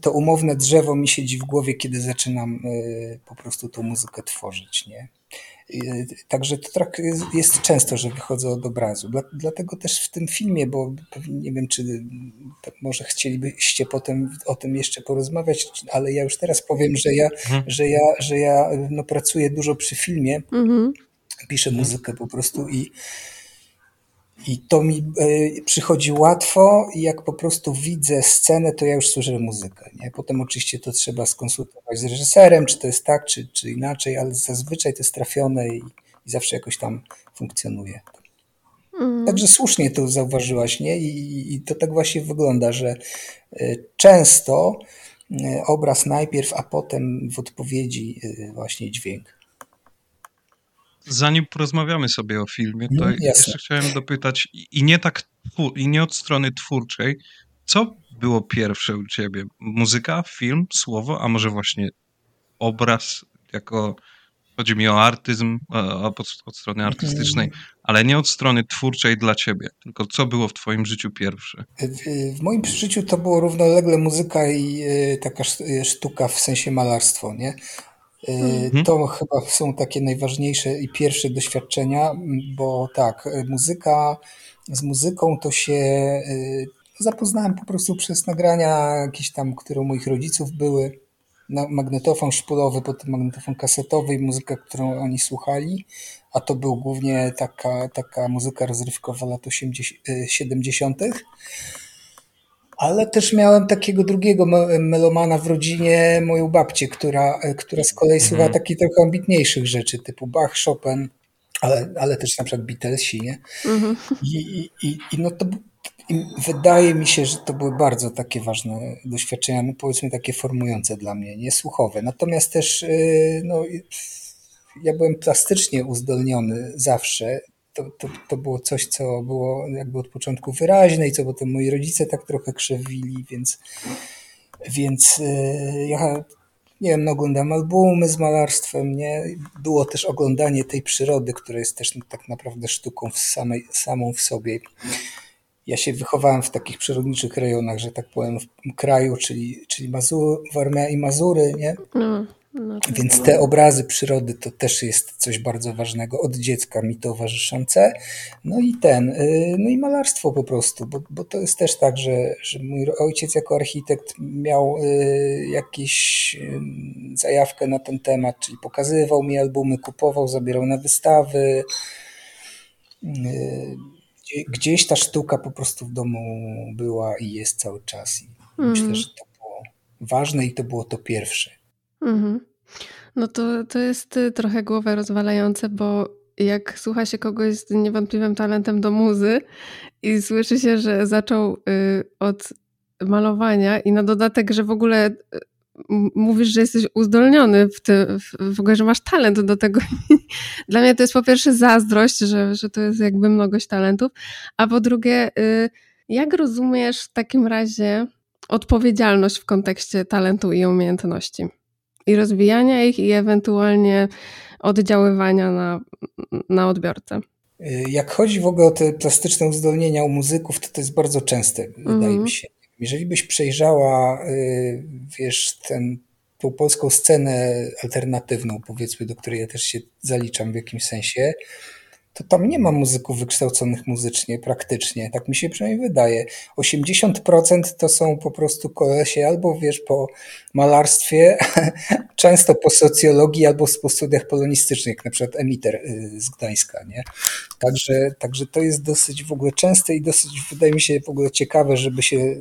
[0.00, 2.62] to umowne drzewo mi siedzi w głowie, kiedy zaczynam
[3.26, 5.08] po prostu tą muzykę tworzyć, nie?
[6.28, 7.02] Także to tak
[7.34, 9.08] jest, często, że wychodzę od obrazu.
[9.08, 10.94] Dla, dlatego też w tym filmie, bo
[11.28, 12.04] nie wiem, czy
[12.82, 17.62] może chcielibyście potem o tym jeszcze porozmawiać, ale ja już teraz powiem, że ja, mhm.
[17.66, 20.92] że ja, że ja no, pracuję dużo przy filmie, mhm.
[21.48, 22.90] piszę muzykę po prostu i
[24.46, 29.08] i to mi e, przychodzi łatwo i jak po prostu widzę scenę, to ja już
[29.08, 29.90] słyszę muzykę.
[30.00, 30.10] Nie?
[30.10, 34.34] Potem oczywiście to trzeba skonsultować z reżyserem, czy to jest tak, czy, czy inaczej, ale
[34.34, 35.82] zazwyczaj to jest trafione i,
[36.26, 37.02] i zawsze jakoś tam
[37.34, 38.00] funkcjonuje.
[39.00, 39.26] Mm.
[39.26, 40.98] Także słusznie to zauważyłaś, nie?
[40.98, 42.94] I, I, to tak właśnie wygląda, że
[43.52, 44.78] e, często
[45.30, 48.20] e, obraz najpierw, a potem w odpowiedzi
[48.54, 49.37] właśnie dźwięk.
[51.08, 55.22] Zanim porozmawiamy sobie o filmie, to no, jeszcze chciałem dopytać, i nie tak,
[55.76, 57.16] i nie od strony twórczej,
[57.64, 59.44] co było pierwsze u ciebie?
[59.60, 61.88] Muzyka, film, słowo, a może właśnie
[62.58, 63.96] obraz jako
[64.56, 65.58] chodzi mi o artyzm
[66.02, 67.64] od, od strony artystycznej, mhm.
[67.82, 71.64] ale nie od strony twórczej dla ciebie, tylko co było w twoim życiu pierwsze?
[71.78, 75.44] W, w moim życiu to było równolegle muzyka i y, taka
[75.84, 77.54] sztuka w sensie malarstwo, nie?
[78.28, 78.84] Mhm.
[78.84, 82.12] To chyba są takie najważniejsze i pierwsze doświadczenia,
[82.56, 84.16] bo tak, muzyka,
[84.68, 86.66] z muzyką to się y,
[87.00, 91.00] zapoznałem po prostu przez nagrania jakieś tam, które u moich rodziców były,
[91.48, 95.86] magnetofon szpulowy, potem magnetofon kasetowy i muzyka, którą oni słuchali,
[96.32, 101.02] a to był głównie taka, taka muzyka rozrywkowa lat 80, 70.
[102.78, 104.46] Ale też miałem takiego drugiego
[104.78, 108.28] melomana w rodzinie, moją babcię, która, która z kolei mhm.
[108.28, 111.08] słucha takich trochę ambitniejszych rzeczy, typu Bach, Chopin,
[111.60, 113.38] ale, ale też na przykład Beatlesi, nie?
[113.64, 113.96] Mhm.
[114.22, 114.38] I,
[114.82, 115.46] i, I, no to
[116.08, 120.96] i wydaje mi się, że to były bardzo takie ważne doświadczenia, no powiedzmy takie formujące
[120.96, 122.02] dla mnie, nie słuchowe.
[122.02, 123.64] Natomiast też y, no,
[124.82, 127.40] ja byłem plastycznie uzdolniony zawsze
[127.78, 131.70] to, to, to było coś, co było jakby od początku wyraźne i co potem moi
[131.70, 133.58] rodzice tak trochę krzewili, więc,
[134.68, 136.24] więc e, ja
[136.80, 139.24] nie wiem, no, oglądam albumy z malarstwem, nie?
[139.62, 144.20] Było też oglądanie tej przyrody, która jest też tak naprawdę sztuką w samej, samą w
[144.20, 144.60] sobie.
[145.66, 150.42] Ja się wychowałem w takich przyrodniczych rejonach, że tak powiem, w kraju, czyli, czyli Mazur,
[150.54, 151.76] Warmia i Mazury, nie?
[151.94, 152.26] No.
[152.54, 157.92] No Więc te obrazy przyrody to też jest coś bardzo ważnego od dziecka mi towarzyszące.
[158.44, 161.98] No i ten, y, no i malarstwo po prostu, bo, bo to jest też tak,
[161.98, 166.60] że, że mój ojciec jako architekt miał y, jakieś y,
[167.14, 171.64] zajawkę na ten temat, czyli pokazywał mi albumy, kupował, zabierał na wystawy.
[174.48, 176.20] Gdzieś ta sztuka po prostu w domu
[176.74, 178.22] była i jest cały czas.
[178.22, 178.70] I mm.
[178.70, 179.62] Myślę, że to było
[180.00, 181.57] ważne i to było to pierwsze.
[182.00, 182.40] Mhm.
[183.16, 188.34] No to, to jest y, trochę głowę rozwalające, bo jak słucha się kogoś z niewątpliwym
[188.34, 189.40] talentem do muzy
[190.02, 192.48] i słyszy się, że zaczął y, od
[193.00, 195.38] malowania i na dodatek, że w ogóle y,
[196.14, 198.06] mówisz, że jesteś uzdolniony w, ty,
[198.40, 199.80] w ogóle, że masz talent do tego.
[200.68, 204.12] Dla mnie to jest po pierwsze zazdrość, że, że to jest jakby mnogość talentów,
[204.56, 205.30] a po drugie,
[206.08, 208.06] jak rozumiesz w takim razie
[208.48, 211.48] odpowiedzialność w kontekście talentu i umiejętności?
[212.08, 214.08] I rozwijania ich i ewentualnie
[214.60, 215.80] oddziaływania na,
[216.48, 217.20] na odbiorcę.
[217.88, 221.62] Jak chodzi w ogóle o te plastyczne uzdolnienia u muzyków, to to jest bardzo częste,
[221.62, 222.48] mm wydaje mi się.
[222.78, 224.84] Jeżeli byś przejrzała, y,
[225.18, 225.98] wiesz, ten,
[226.38, 231.32] tą polską scenę alternatywną, powiedzmy, do której ja też się zaliczam w jakimś sensie,
[232.18, 236.24] to tam nie ma muzyków wykształconych muzycznie praktycznie, tak mi się przynajmniej wydaje.
[236.56, 240.06] 80% to są po prostu kolesie albo wiesz po
[240.54, 241.38] malarstwie,
[242.16, 247.02] często po socjologii albo po studiach polonistycznych, na przykład Emiter y, z Gdańska, nie?
[247.58, 251.30] Także, także to jest dosyć w ogóle częste i dosyć wydaje mi się w ogóle
[251.30, 252.40] ciekawe, żeby się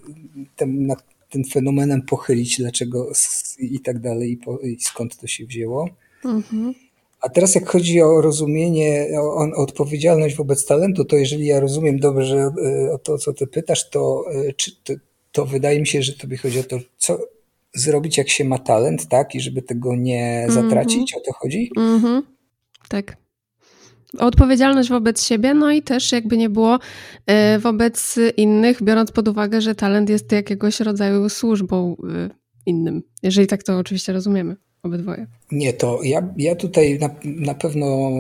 [0.56, 3.12] tym, nad tym fenomenem pochylić, dlaczego
[3.60, 5.90] i tak dalej i, po, i skąd to się wzięło.
[6.26, 6.87] Mhm.
[7.22, 12.00] A teraz jak chodzi o rozumienie, o, o, odpowiedzialność wobec talentu, to jeżeli ja rozumiem
[12.00, 14.94] dobrze e, o to, co ty pytasz, to, e, czy, to,
[15.32, 17.20] to wydaje mi się, że tobie chodzi o to, co
[17.76, 19.36] zrobić, jak się ma talent, tak?
[19.36, 20.64] I żeby tego nie mhm.
[20.64, 21.18] zatracić, mm -hmm.
[21.18, 21.72] o to chodzi?
[21.78, 22.22] Mm -hmm.
[22.90, 23.18] Tak.
[24.18, 26.80] Odpowiedzialność wobec siebie, no i też jakby nie było
[27.26, 31.96] e, wobec innych, biorąc pod uwagę, że talent jest jakiegoś rodzaju służbą
[32.66, 35.28] innym, jeżeli tak to oczywiście rozumiemy obydwoje.
[35.52, 38.12] Nie, to ja, ja tutaj na, na pewno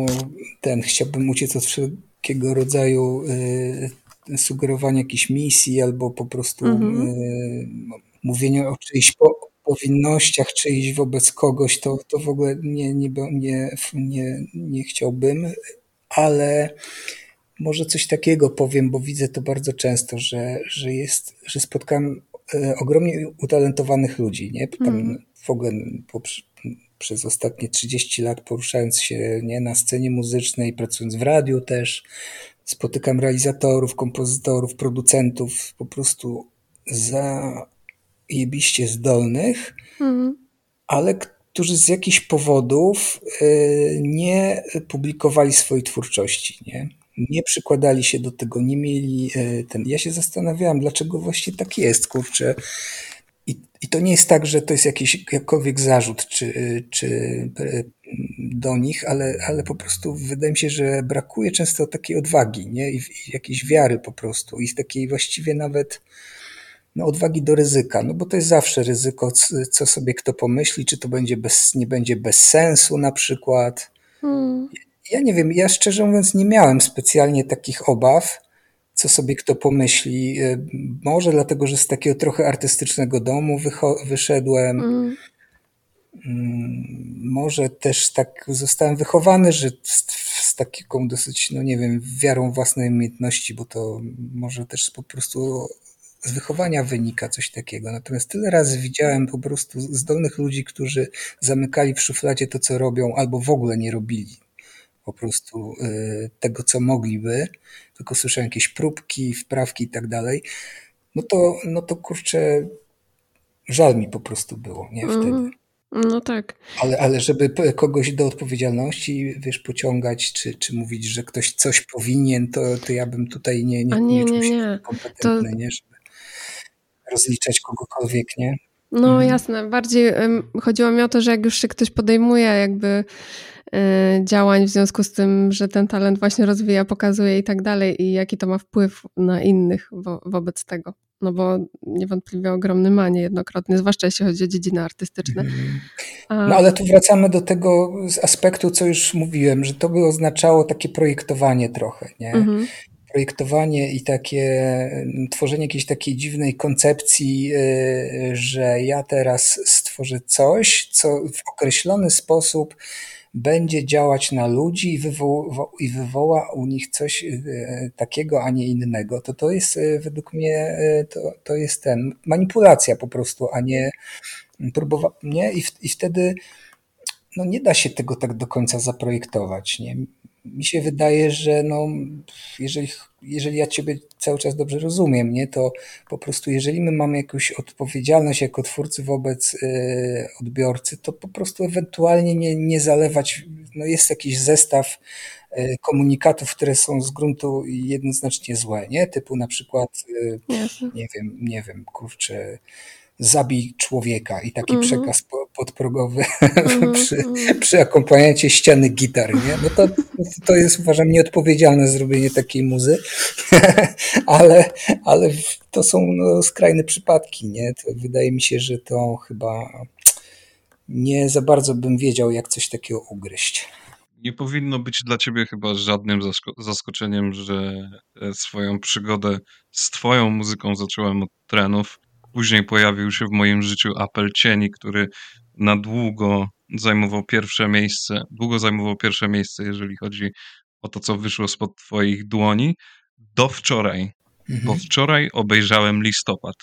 [0.61, 3.23] ten chciałbym uciec od wszelkiego rodzaju
[4.29, 7.07] y, sugerowanie jakiejś misji albo po prostu mhm.
[7.07, 7.67] y,
[8.23, 13.75] mówienie o czyichś po, powinnościach czyichś wobec kogoś, to, to w ogóle nie, nie, nie,
[13.93, 15.51] nie, nie chciałbym,
[16.09, 16.69] ale
[17.59, 22.21] może coś takiego powiem, bo widzę to bardzo często, że, że jest, że spotkałem
[22.53, 24.67] e, ogromnie utalentowanych ludzi, nie?
[24.67, 25.23] Tam mm.
[25.35, 25.71] w ogóle
[26.99, 32.03] przez ostatnie 30 lat poruszając się nie, na scenie muzycznej, pracując w radiu też,
[32.65, 36.47] spotykam realizatorów, kompozytorów, producentów, po prostu
[38.29, 40.37] zajebiście zdolnych, mm.
[40.87, 41.15] ale
[41.53, 43.45] którzy z jakichś powodów e,
[44.01, 46.89] nie publikowali swojej twórczości, nie?
[47.17, 49.83] nie przykładali się do tego, nie mieli e, ten.
[49.85, 52.55] Ja się zastanawiałam, dlaczego właśnie tak jest, kurczę.
[53.47, 57.07] I, I to nie jest tak, że to jest jakiś jakkolwiek zarzut czy, czy
[57.59, 57.83] e,
[58.39, 62.91] do nich, ale, ale po prostu wydaje mi się, że brakuje często takiej odwagi, nie?
[62.91, 66.01] I, i jakiejś wiary po prostu, i takiej właściwie nawet
[66.95, 69.31] no, odwagi do ryzyka, no bo to jest zawsze ryzyko,
[69.71, 73.91] co sobie kto pomyśli, czy to będzie bez, nie będzie bez sensu na przykład.
[74.21, 74.69] Hmm.
[75.11, 78.39] Ja nie wiem, ja szczerze mówiąc nie miałem specjalnie takich obaw,
[78.97, 80.39] co sobie kto pomyśli.
[80.39, 80.57] E,
[81.03, 83.59] może dlatego, że z takiego trochę artystycznego domu
[84.05, 84.81] wyszedłem.
[84.81, 85.15] Mm.
[87.23, 90.05] Może też tak zostałem wychowany, że z,
[90.41, 94.01] z taką dosyć, no nie wiem, wiarą własnej umiejętności, bo to
[94.33, 95.67] może też po prostu
[96.21, 97.91] z wychowania wynika coś takiego.
[97.91, 101.07] Natomiast tyle razy widziałem po prostu zdolnych ludzi, którzy
[101.39, 104.46] zamykali w szufladzie to, co robią, albo w ogóle nie robili
[105.07, 107.47] po prostu y, tego, co mogliby,
[107.97, 110.43] tylko słyszałem jakieś próbki, wprawki i tak dalej,
[111.15, 112.67] no to, no to kurczę,
[113.69, 115.27] żal mi po prostu było, nie, wtedy.
[115.27, 115.51] Mm,
[115.91, 116.55] no tak.
[116.81, 122.51] Ale, ale żeby kogoś do odpowiedzialności, wiesz, pociągać, czy, czy mówić, że ktoś coś powinien,
[122.51, 124.79] to, to ja bym tutaj nie, nie, nie, nie, czuł się nie.
[124.83, 125.57] kompetentny, to...
[125.57, 125.95] nie, żeby
[127.11, 128.55] rozliczać kogokolwiek, nie?
[128.91, 129.29] No mhm.
[129.29, 133.03] jasne, bardziej um, chodziło mi o to, że jak już się ktoś podejmuje jakby
[134.23, 138.11] działań w związku z tym, że ten talent właśnie rozwija, pokazuje i tak dalej, i
[138.11, 140.93] jaki to ma wpływ na innych wo wobec tego.
[141.21, 145.41] No bo niewątpliwie ogromny ma niejednokrotnie, zwłaszcza jeśli chodzi o dziedziny artystyczne.
[145.41, 145.79] Mhm.
[146.29, 146.47] A...
[146.47, 150.89] No ale tu wracamy do tego aspektu, co już mówiłem, że to by oznaczało takie
[150.89, 152.33] projektowanie trochę, nie?
[152.33, 152.67] Mhm
[153.11, 154.89] projektowanie i takie
[155.31, 162.75] tworzenie jakiejś takiej dziwnej koncepcji, y, że ja teraz stworzę coś, co w określony sposób
[163.37, 168.67] będzie działać na ludzi i, wywoła, i wywoła u nich coś e, takiego, a nie
[168.67, 173.47] innego, to to jest e, według mnie e, to, to jest ten manipulacja po prostu,
[173.53, 173.91] a nie
[174.73, 176.35] próbowanie i, i wtedy
[177.37, 179.79] no nie da się tego tak do końca zaprojektować.
[179.79, 179.95] Nie?
[180.53, 181.87] Mi się wydaje, że no,
[182.59, 182.87] jeżeli,
[183.21, 185.71] jeżeli ja Ciebie cały czas dobrze rozumiem, nie, to
[186.09, 191.63] po prostu jeżeli my mamy jakąś odpowiedzialność jako twórcy wobec y, odbiorcy, to po prostu
[191.63, 194.99] ewentualnie nie, nie zalewać, no jest jakiś zestaw
[195.57, 199.07] y, komunikatów, które są z gruntu jednoznacznie złe, nie?
[199.07, 200.39] Typu na przykład, y,
[200.93, 202.57] nie wiem, nie wiem, kurczę,
[203.19, 204.81] zabij człowieka i taki -hmm.
[204.81, 205.21] przekaz
[205.57, 207.59] podprogowy mm przy, mhm.
[207.59, 209.57] przy akompaniacie ściany gitar, nie?
[209.63, 209.87] No to,
[210.45, 212.97] to jest uważam nieodpowiedzialne zrobienie takiej muzy,
[214.25, 214.71] ale,
[215.05, 215.29] ale
[215.71, 217.73] to są no, skrajne przypadki, nie?
[217.73, 219.83] To wydaje mi się, że to chyba
[220.87, 223.69] nie za bardzo bym wiedział, jak coś takiego ugryźć.
[224.23, 226.19] Nie powinno być dla ciebie chyba żadnym
[226.57, 227.89] zaskoczeniem, że
[228.21, 229.37] e, swoją przygodę
[229.71, 231.99] z twoją muzyką zacząłem od trenów
[232.37, 235.07] Później pojawił się w moim życiu apel cieni, który
[235.57, 240.29] na długo zajmował pierwsze miejsce, długo zajmował pierwsze miejsce, jeżeli chodzi
[240.81, 242.75] o to, co wyszło spod twoich dłoni,
[243.17, 244.11] do wczoraj.
[244.49, 244.65] Mhm.
[244.65, 246.55] Bo wczoraj obejrzałem listopad,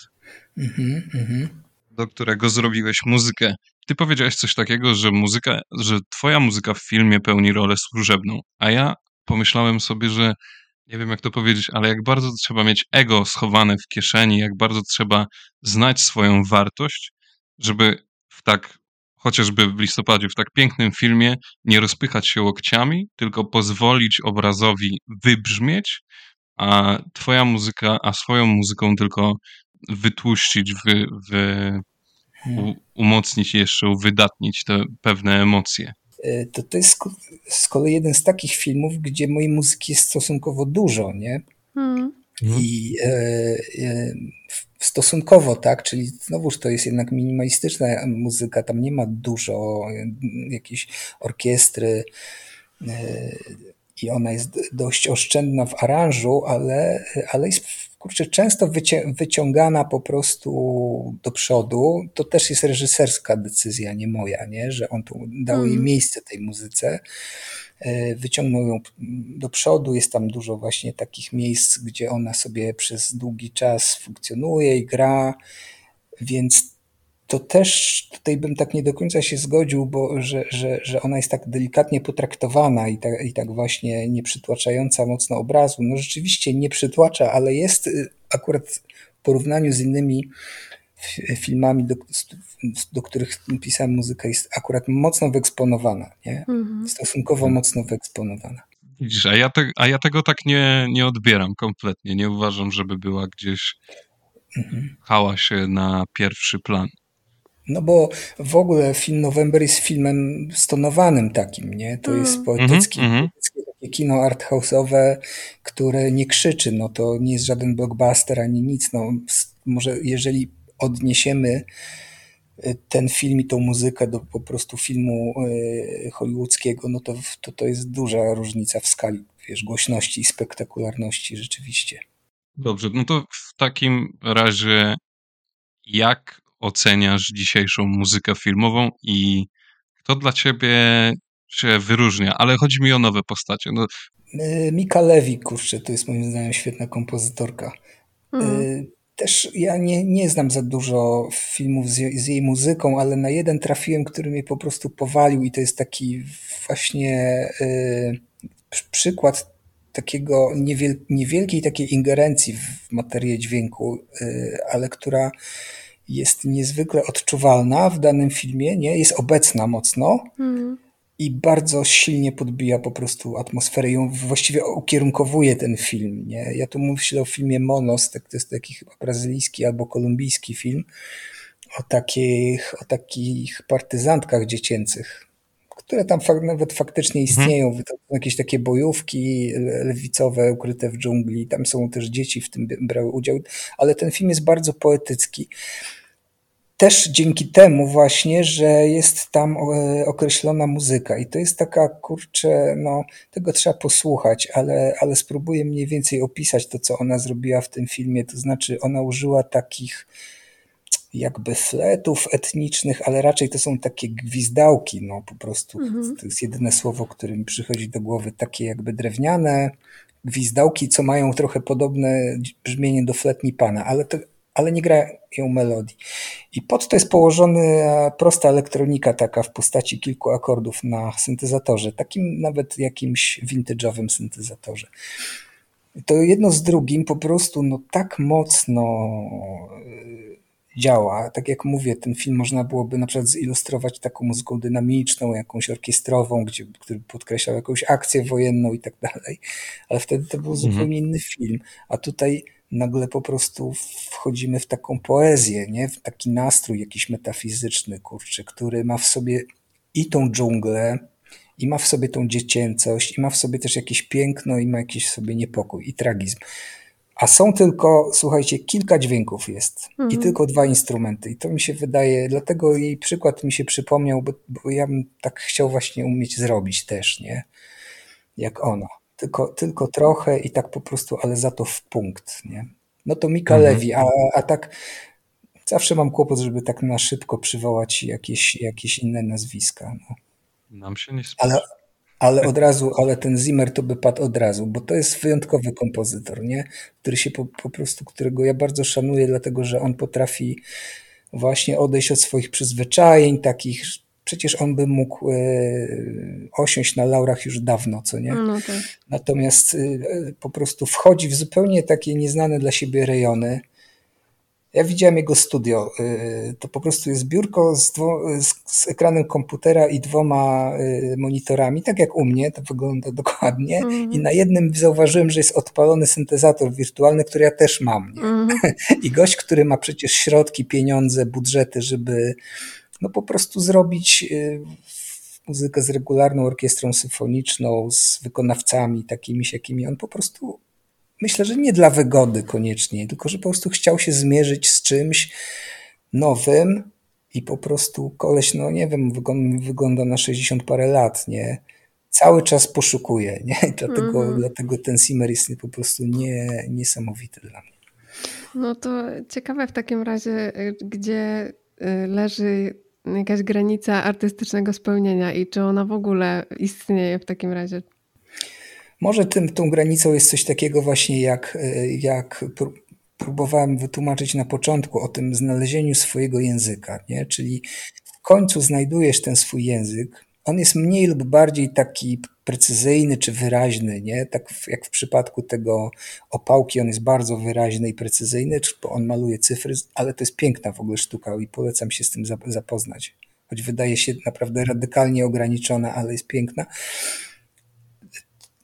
[0.57, 1.63] mhm, mhm.
[1.91, 3.55] do którego zrobiłeś muzykę.
[3.87, 8.71] Ty powiedziałeś coś takiego, że muzyka, że twoja muzyka w filmie pełni rolę służebną, a
[8.71, 8.93] ja
[9.25, 10.33] pomyślałem sobie, że
[10.87, 14.57] nie wiem jak to powiedzieć, ale jak bardzo trzeba mieć ego schowane w kieszeni, jak
[14.57, 15.25] bardzo trzeba
[15.61, 17.11] znać swoją wartość,
[17.59, 18.77] żeby w tak,
[19.25, 21.35] chociażby w listopadzie, w tak pięknym filmie
[21.65, 26.01] nie rozpychać się łokciami, tylko pozwolić obrazowi wybrzmieć,
[26.57, 29.33] a twoja muzyka, a swoją muzyką tylko
[29.89, 31.79] wytłuścić, wy, wy,
[32.57, 35.93] u, umocnić jeszcze, uwydatnić te pewne emocje.
[36.23, 36.97] E, to, to jest
[37.49, 41.41] z kolei jeden z takich filmów, gdzie mojej muzyki jest stosunkowo dużo, nie?
[41.73, 42.24] Hmm.
[42.41, 44.13] I e, e,
[44.79, 50.05] stosunkowo, tak, czyli znowuż to jest jednak minimalistyczna muzyka, tam nie ma dużo e,
[50.49, 50.87] jakiejś
[51.19, 52.03] orkiestry,
[54.01, 57.65] i ona jest dość oszczędna w aranżu, ale, ale jest
[57.99, 58.69] kurczę, często
[59.05, 62.05] wyciągana po prostu do przodu.
[62.13, 64.71] To też jest reżyserska decyzja, nie moja, nie?
[64.71, 65.85] że on tu dał jej mhm.
[65.85, 66.99] miejsce tej muzyce.
[67.79, 68.79] E, wyciągnął ją
[69.37, 69.95] do przodu.
[69.95, 75.33] Jest tam dużo właśnie takich miejsc, gdzie ona sobie przez długi czas funkcjonuje i gra,
[76.21, 76.75] więc
[77.27, 81.17] to też tutaj bym tak nie do końca się zgodził, bo że, że, że ona
[81.17, 85.83] jest tak delikatnie potraktowana i tak, i tak właśnie nie przytłaczająca mocno obrazu.
[85.83, 88.81] No rzeczywiście nie przytłacza, ale jest y, akurat w
[89.23, 90.29] porównaniu z innymi
[91.37, 91.95] filmami, do,
[92.93, 96.39] do których pisałem muzykę, jest akurat mocno wyeksponowana, nie?
[96.39, 96.89] Mhm.
[96.89, 98.61] Stosunkowo mocno wyeksponowana.
[98.99, 102.15] Widzisz, a ja, te, a ja tego tak nie, nie odbieram kompletnie.
[102.15, 103.75] Nie uważam, żeby była gdzieś
[104.57, 104.95] mhm.
[105.01, 106.87] hałasie na pierwszy plan.
[107.67, 111.97] No bo w ogóle film November jest filmem stonowanym takim, nie?
[111.97, 112.45] To jest mm.
[112.45, 113.29] poetyckie, mm -hmm.
[113.73, 115.17] takie kino arthouse'owe,
[115.63, 119.11] które nie krzyczy, no to nie jest żaden blockbuster ani nic, no
[119.65, 120.51] może jeżeli
[120.85, 121.65] odniesiemy
[122.65, 127.51] y, ten film i tą muzykę do po prostu filmu y, hollywoodzkiego, no to, to
[127.51, 131.99] to jest duża różnica w skali, wiesz, głośności i spektakularności rzeczywiście.
[132.57, 134.95] Dobrze, no to w takim razie
[135.87, 139.45] jak oceniasz dzisiejszą muzykę filmową i
[140.03, 140.69] kto dla ciebie
[141.47, 142.33] się wyróżnia?
[142.37, 143.69] Ale chodzi mi o nowe postacie.
[143.73, 143.87] No.
[144.33, 147.71] Y, Mika Lewi, kurczę, to jest moim zdaniem świetna kompozytorka.
[148.33, 148.85] Mm.
[149.25, 153.59] Też ja nie, nie znam za dużo filmów z, z, jej muzyką, ale na jeden
[153.59, 156.23] trafiłem, który mnie po prostu powalił i to jest taki
[156.67, 158.19] właśnie y,
[158.91, 159.53] przykład
[159.91, 165.31] takiego niewiel, niewielkiej takiej ingerencji w materię dźwięku, y, ale która
[166.09, 168.97] jest niezwykle odczuwalna w danym filmie, nie?
[168.97, 170.77] jest obecna mocno mm.
[171.19, 176.27] I bardzo silnie podbija po prostu atmosferę, ją właściwie ukierunkowuje ten film.
[176.27, 176.51] Nie?
[176.55, 180.83] Ja tu myślę o filmie Monos, tak, to jest taki chyba brazylijski albo kolumbijski film,
[181.79, 185.27] o takich, o takich partyzantkach dziecięcych,
[185.69, 187.39] które tam fak nawet faktycznie mhm.
[187.39, 187.71] istnieją.
[187.71, 187.83] Hmm.
[188.09, 189.51] Jakieś takie bojówki
[189.83, 191.47] lewicowe ukryte w dżungli.
[191.47, 193.39] Tam są też dzieci w tym brały udział,
[193.77, 195.47] ale ten film jest bardzo poetycki.
[196.77, 202.75] Też dzięki temu właśnie, że jest tam e, określona muzyka i to jest taka, kurczę,
[202.77, 207.69] no tego trzeba posłuchać, ale, ale spróbuję mniej więcej opisać to, co ona zrobiła w
[207.69, 208.25] tym filmie.
[208.25, 210.07] To znaczy ona użyła takich
[211.13, 215.79] jakby fletów etnicznych, ale raczej to są takie gwizdałki, no po prostu.
[215.81, 216.15] Mhm.
[216.15, 219.71] To jest jedyne słowo, które mi przychodzi do głowy, takie jakby drewniane
[220.25, 224.17] gwizdałki, co mają trochę podobne brzmienie do fletni pana, ale, to,
[224.55, 225.97] ale nie grają melodii.
[226.53, 227.85] I pod to jest położony
[228.17, 234.87] prosta elektronika taka w postaci kilku akordów na syntezatorze, takim nawet jakimś vintage'owym syntezatorze.
[236.05, 238.83] To jedno z drugim po prostu no tak mocno
[240.77, 241.29] działa.
[241.29, 246.45] Tak jak mówię, ten film można byłoby na przykład zilustrować taką muzyką dynamiczną, jakąś orkiestrową,
[246.45, 249.39] gdzie, który podkreślał jakąś akcję wojenną i tak dalej,
[249.89, 250.71] ale wtedy to był mhm.
[250.71, 252.43] zupełnie inny film, a tutaj
[252.75, 253.73] nagle po prostu
[254.11, 255.89] wchodzimy w taką poezję, nie?
[255.89, 259.43] w taki nastrój jakiś metafizyczny, kurczę, który ma w sobie
[259.93, 260.99] i tą dżunglę,
[261.57, 264.79] i ma w sobie tą dziecięcość, i ma w sobie też jakieś piękno, i ma
[264.79, 266.37] jakiś sobie niepokój i tragizm.
[267.15, 270.11] A są tylko, słuchajcie, kilka dźwięków jest mhm.
[270.11, 271.29] i tylko dwa instrumenty.
[271.29, 275.03] I to mi się wydaje, dlatego jej przykład mi się przypomniał, bo, bo ja bym
[275.21, 277.43] tak chciał właśnie umieć zrobić też, nie?
[278.37, 278.87] Jak ona.
[279.15, 282.65] Tylko, tylko trochę i tak po prostu, ale za to w punkt, nie?
[283.05, 283.73] No to Mika mhm.
[283.73, 284.75] Lewi, a, a tak
[285.65, 289.95] zawsze mam kłopot, żeby tak na szybko przywołać jakieś, jakieś inne nazwiska.
[290.09, 290.15] No.
[290.69, 291.59] Nam się nie ale,
[292.19, 295.73] ale od razu, ale ten Zimmer to by padł od razu, bo to jest wyjątkowy
[295.73, 296.63] kompozytor, nie?
[297.01, 300.59] Który się po, po prostu, którego ja bardzo szanuję, dlatego że on potrafi
[301.33, 303.83] właśnie odejść od swoich przyzwyczajeń, takich,
[304.25, 305.37] przecież on by mógł e,
[306.57, 308.33] osiąść na laurach już dawno, co nie?
[308.33, 308.75] No tak.
[309.09, 309.77] Natomiast e,
[310.39, 313.61] po prostu wchodzi w zupełnie takie nieznane dla siebie rejony,
[314.75, 315.91] ja widziałem jego studio.
[315.99, 317.93] Y, to po prostu jest biurko z,
[318.65, 320.71] z, ekranem komputera i dwoma
[321.17, 323.77] monitorami, tak jak u mnie, to wygląda dokładnie.
[323.77, 324.11] Mm.
[324.11, 328.13] I na jednym zauważyłem, że jest odpalony syntezator wirtualny, który ja też mam.
[328.17, 328.47] Mm.
[329.03, 332.35] I gość, który ma przecież środki, pieniądze, budżety, żeby
[333.01, 334.61] no po prostu zrobić y,
[335.47, 340.59] muzykę z regularną orkiestrą symfoniczną, z wykonawcami takimi, jakimi on po prostu
[341.21, 345.33] myślę, że nie dla wygody koniecznie, tylko że po prostu chciał się zmierzyć z czymś
[346.13, 346.91] nowym
[347.33, 349.11] i po prostu koleś, no nie wiem,
[349.61, 351.61] wygląda na 60 parę lat, nie?
[352.15, 353.73] cały czas poszukuję, nie?
[353.77, 354.37] Dlatego, mm -hmm.
[354.37, 357.71] dlatego ten Simmer jest po prostu nie, niesamowity dla mnie.
[358.55, 362.84] No to ciekawe w takim razie, gdzie y, leży
[363.15, 367.81] jakaś granica artystycznego spełnienia i czy ona w ogóle istnieje w takim razie?
[369.01, 372.45] Może tym, tą granicą jest coś takiego właśnie jak, y, jak
[373.17, 377.25] próbowałem wytłumaczyć na początku o tym znalezieniu swojego języka, nie?
[377.25, 377.61] czyli
[378.05, 384.01] w końcu znajdujesz ten swój język, on jest mniej lub bardziej taki precyzyjny czy wyraźny,
[384.01, 384.25] nie?
[384.25, 385.91] Tak jak w przypadku tego
[386.29, 390.79] opałki, on jest bardzo wyraźny i precyzyjny, on maluje cyfry, ale to jest piękna w
[390.79, 393.15] ogóle sztuka i polecam się z tym zapoznać.
[393.47, 396.65] Choć wydaje się naprawdę radykalnie ograniczona, ale jest piękna.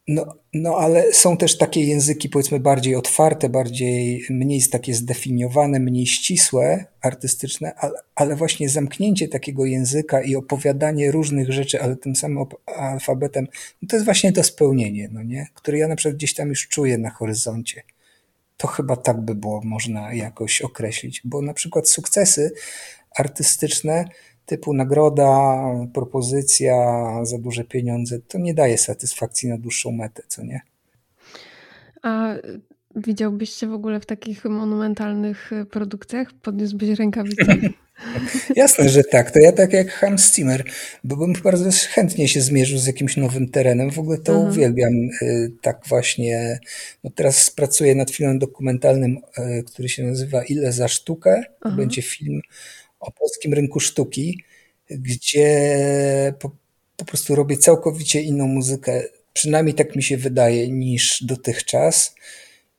[0.08, 6.08] No, no ale są też takie języki powiedzmy bardziej otwarte, bardziej mniej takie zdefiniowane, mniej
[6.08, 12.46] ścisłe, artystyczne, ale, ale właśnie zamknięcie takiego języka i opowiadanie różnych rzeczy, ale tym samym
[12.66, 13.48] alfabetem,
[13.82, 15.48] no to jest właśnie to spełnienie, no nie?
[15.54, 17.84] które ja na przykład gdzieś tam już czuję na horyzoncie.
[18.58, 22.52] To chyba tak by było można jakoś określić, bo na przykład sukcesy
[23.16, 24.06] artystyczne
[24.52, 26.76] typu nagroda, propozycja
[27.24, 30.62] za duże pieniądze, to nie daje satysfakcji na dłuższą metę, co nie?
[32.04, 32.34] A
[32.96, 36.34] widziałbyś się w ogóle w takich monumentalnych produkcjach?
[36.34, 37.58] Podniósłbyś rękawicę?
[38.56, 39.32] Jasne, że tak.
[39.32, 40.64] To ja tak jak Hans Zimmer,
[41.04, 43.92] bo bym bardzo chętnie się zmierzył z jakimś nowym terenem.
[43.92, 44.52] W ogóle to mhm.
[44.52, 46.60] uwielbiam y, tak właśnie.
[47.04, 49.18] No teraz pracuję nad filmem dokumentalnym,
[49.60, 51.44] y, który się nazywa Ile za sztukę.
[51.60, 51.76] To mhm.
[51.76, 52.42] będzie film
[53.02, 54.44] o polskim rynku sztuki,
[54.90, 56.52] gdzie po,
[56.98, 62.16] po prostu robię całkowicie inną muzykę, przynajmniej tak mi się wydaje, niż dotychczas.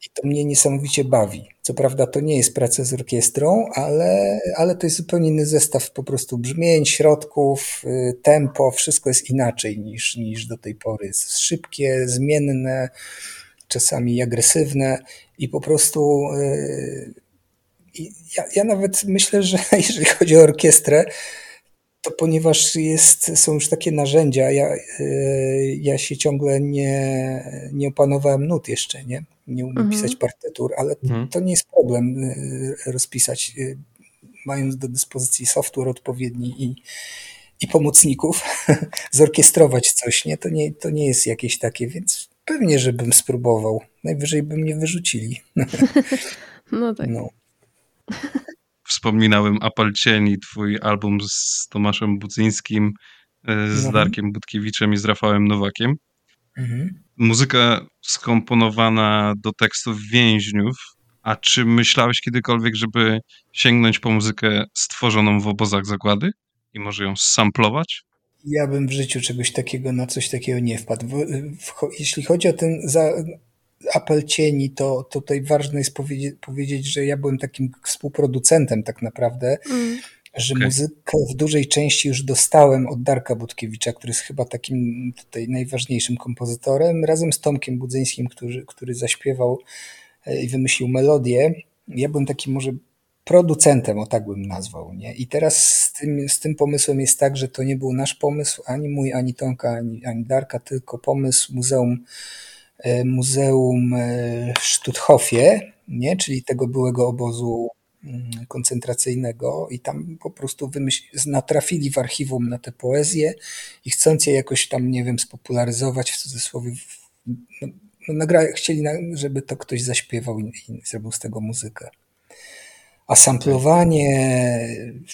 [0.07, 1.49] I to mnie niesamowicie bawi.
[1.63, 5.91] Co prawda to nie jest praca z orkiestrą, ale, ale to jest zupełnie inny zestaw
[5.91, 11.07] po prostu brzmień, środków, y, tempo, wszystko jest inaczej niż, niż do tej pory.
[11.07, 12.89] Jest szybkie, zmienne,
[13.69, 14.99] czasami agresywne
[15.39, 17.22] i po prostu y,
[18.37, 21.05] ja, ja nawet myślę, że jeżeli chodzi o orkiestrę,
[22.03, 28.47] to ponieważ jest, są już takie narzędzia, ja, y, ja się ciągle nie, nie opanowałem
[28.47, 29.25] nut jeszcze, nie?
[29.47, 29.91] Nie umiem mhm.
[29.91, 31.29] pisać partytur, ale mhm.
[31.29, 33.79] to nie jest problem y, rozpisać, y,
[34.47, 36.83] mając do dyspozycji software odpowiedni i,
[37.61, 38.43] i pomocników,
[39.11, 40.37] zorkiestrować coś, nie?
[40.37, 40.73] To, nie?
[40.73, 43.81] to nie jest jakieś takie, więc pewnie, żebym spróbował.
[44.05, 45.41] Najwyżej by mnie wyrzucili.
[46.73, 47.09] No tak.
[47.09, 47.29] No.
[48.89, 52.93] Wspominałem Apal Cieni, twój album z Tomaszem Bucyńskim,
[53.49, 53.93] e, z mhm.
[53.95, 55.95] Darkiem Budkiewiczem i z Rafałem Nowakiem.
[56.57, 57.03] Mhm.
[57.17, 60.77] Muzyka skomponowana do tekstów więźniów.
[61.23, 63.21] A czy myślałeś kiedykolwiek, żeby
[63.53, 66.31] sięgnąć po muzykę stworzoną w obozach zagłady
[66.75, 68.03] i może ją samplować?
[68.45, 71.07] Ja bym w życiu czegoś takiego, na coś takiego nie wpadł.
[71.07, 71.27] W,
[71.61, 73.11] w, jeśli chodzi o ten za,
[73.95, 79.03] apel cieni, to, to tutaj ważne jest powiedzieć, powiedzieć, że ja byłem takim współproducentem tak
[79.03, 79.99] naprawdę, mm.
[80.37, 80.67] że okay.
[80.67, 86.17] muzykę w dużej części już dostałem od Darka Budkiewicza, który jest chyba takim tutaj najważniejszym
[86.17, 89.59] kompozytorem, razem z Tomkiem Budzyńskim, który, który zaśpiewał
[90.27, 91.55] e, i wymyślił melodię.
[91.89, 92.73] Ja byłem takim może
[93.25, 94.95] producentem, o tak bym nazwał.
[94.95, 95.15] Nie?
[95.15, 98.63] I teraz z tym, z tym pomysłem jest tak, że to nie był nasz pomysł,
[98.67, 102.05] ani mój, ani Tomka, ani, ani Darka, tylko pomysł Muzeum
[103.05, 106.17] Muzeum e, Stutthofie, nie?
[106.17, 107.69] czyli tego byłego obozu
[108.05, 113.35] mm, koncentracyjnego i tam po prostu wymyśl, natrafili w archiwum na tę poezję
[113.85, 116.73] i chcąc je jakoś tam, nie wiem, spopularyzować w cudzysłowie,
[117.27, 117.69] no,
[118.09, 121.89] no nagra, chcieli, żeby to ktoś zaśpiewał i, i zrobił z tego muzykę.
[123.07, 124.09] A samplowanie,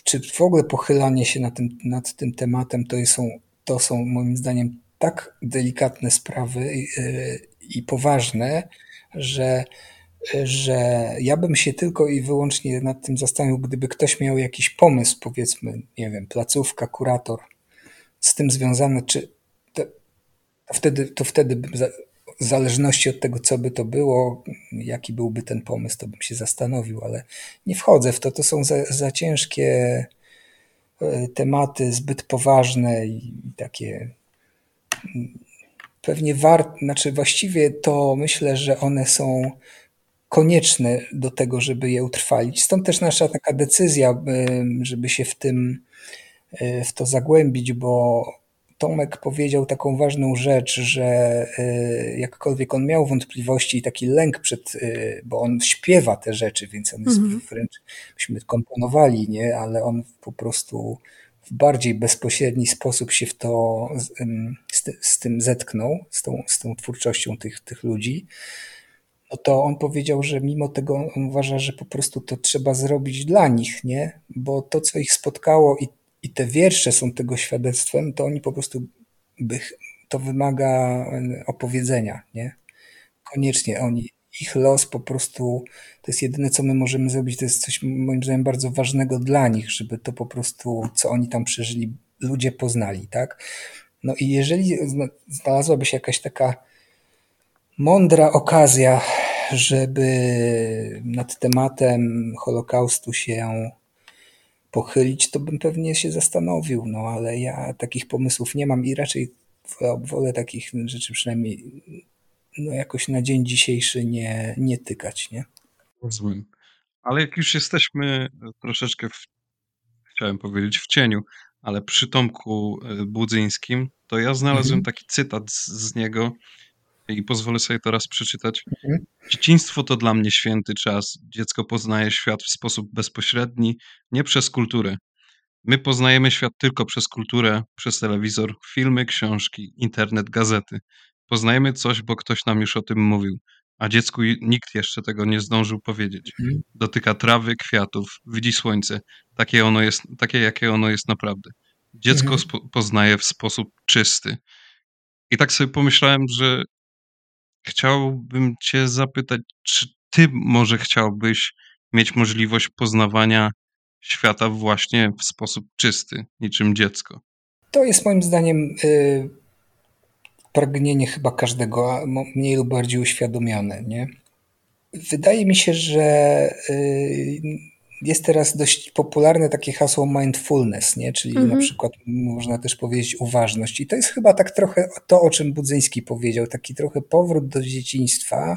[0.05, 3.29] czy w ogóle pochylanie się nad tym, nad tym tematem, to są,
[3.65, 8.69] to są moim zdaniem tak delikatne sprawy y, i poważne,
[9.15, 9.65] że,
[10.45, 15.17] że ja bym się tylko i wyłącznie nad tym zastanowił, gdyby ktoś miał jakiś pomysł,
[15.21, 17.41] powiedzmy, nie wiem, placówka, kurator,
[18.21, 19.33] z tym związany, czy
[19.73, 19.85] to,
[20.67, 21.57] to wtedy, to wtedy
[22.41, 26.35] w zależności od tego, co by to było, jaki byłby ten pomysł, to bym się
[26.35, 27.25] zastanowił, ale
[27.67, 28.33] nie wchodzę w to.
[28.33, 29.67] To są za, za ciężkie
[31.01, 34.11] e, tematy, zbyt poważne i takie
[36.03, 39.51] pewnie wart, znaczy właściwie to myślę, że one są
[40.29, 42.63] konieczne do tego, żeby je utrwalić.
[42.63, 44.23] Stąd też nasza taka decyzja,
[44.83, 45.83] żeby się w tym,
[46.63, 48.25] y, w to zagłębić, bo
[48.79, 54.75] Tomek powiedział taką ważną rzecz, że y, jakkolwiek on miał wątpliwości i taki lęk przed,
[54.75, 57.41] y, bo on śpiewa te rzeczy, więc on jest mhm.
[57.51, 57.73] wręcz,
[58.15, 60.99] myśmy komponowali, nie, ale on po prostu
[61.51, 63.89] w bardziej bezpośredni sposób się w to
[64.73, 68.27] z, z tym zetknął, z tą, z tą twórczością tych, tych ludzi,
[69.31, 73.25] no to on powiedział, że mimo tego on uważa, że po prostu to trzeba zrobić
[73.25, 74.21] dla nich, nie?
[74.37, 75.89] Bo to, co ich spotkało i,
[76.23, 78.87] i te wiersze są tego świadectwem, to oni po prostu
[79.41, 79.61] by,
[80.09, 81.05] to wymaga
[81.47, 82.57] opowiedzenia, nie?
[83.25, 84.09] Koniecznie oni,
[84.41, 85.65] ich los po prostu,
[86.03, 89.49] to jest jedyne, co my możemy zrobić, to jest coś moim zdaniem bardzo ważnego dla
[89.49, 93.43] nich, żeby to po prostu, co oni tam przeżyli, ludzie poznali, tak?
[94.03, 94.79] No i jeżeli
[95.29, 96.57] znalazłaby się jakaś taka
[97.79, 99.01] mądra okazja,
[99.53, 103.71] żeby nad tematem Holokaustu się
[104.71, 109.33] pochylić, to bym pewnie się zastanowił, no ale ja takich pomysłów nie mam i raczej
[109.99, 111.65] wolę takich rzeczy przynajmniej
[112.59, 115.45] no jakoś na dzień dzisiejszy nie, nie tykać, nie?
[116.03, 116.45] Rozumiem.
[117.03, 118.29] Ale jak już jesteśmy
[118.63, 119.27] troszeczkę, w,
[120.11, 121.21] chciałem powiedzieć w cieniu,
[121.63, 124.85] ale przy Tomku e, Budzyńskim, to ja znalazłem mhm.
[124.85, 126.33] taki cytat z, z, niego
[127.09, 128.65] i pozwolę sobie to raz przeczytać.
[128.85, 129.07] Mhm.
[129.31, 131.19] Dzieciństwo to dla mnie święty czas.
[131.35, 133.79] Dziecko poznaje świat w sposób bezpośredni,
[134.13, 134.97] nie przez kulturę.
[135.65, 140.79] My poznajemy świat tylko przez kulturę, przez telewizor, filmy, książki, internet, gazety.
[141.29, 143.39] Poznajemy coś, bo ktoś nam już o tym mówił,
[143.79, 146.33] a dziecku nikt jeszcze tego nie zdążył powiedzieć.
[146.41, 146.61] Mhm.
[146.75, 149.01] Dotyka trawy, kwiatów, widzi słońce,
[149.37, 151.51] takie, ono jest, takie jakie ono jest naprawdę.
[151.95, 152.69] Dziecko mhm.
[152.73, 154.37] poznaje w sposób czysty.
[155.31, 156.63] I tak sobie pomyślałem, że
[157.67, 161.53] chciałbym Cię zapytać, czy Ty może chciałbyś
[161.93, 163.51] mieć możliwość poznawania
[164.01, 167.21] świata właśnie w sposób czysty, niczym dziecko?
[167.71, 169.29] To jest moim zdaniem y,
[170.53, 173.83] pragnienie chyba każdego, mniej lub bardziej uświadomione.
[173.83, 174.07] Nie?
[175.11, 177.41] Wydaje mi się, że y,
[178.03, 181.13] jest teraz dość popularne takie hasło mindfulness, nie?
[181.13, 181.55] czyli mhm.
[181.55, 183.81] na przykład można też powiedzieć uważność.
[183.81, 187.63] I to jest chyba tak trochę to, o czym Budzyński powiedział, taki trochę powrót do
[187.63, 188.57] dzieciństwa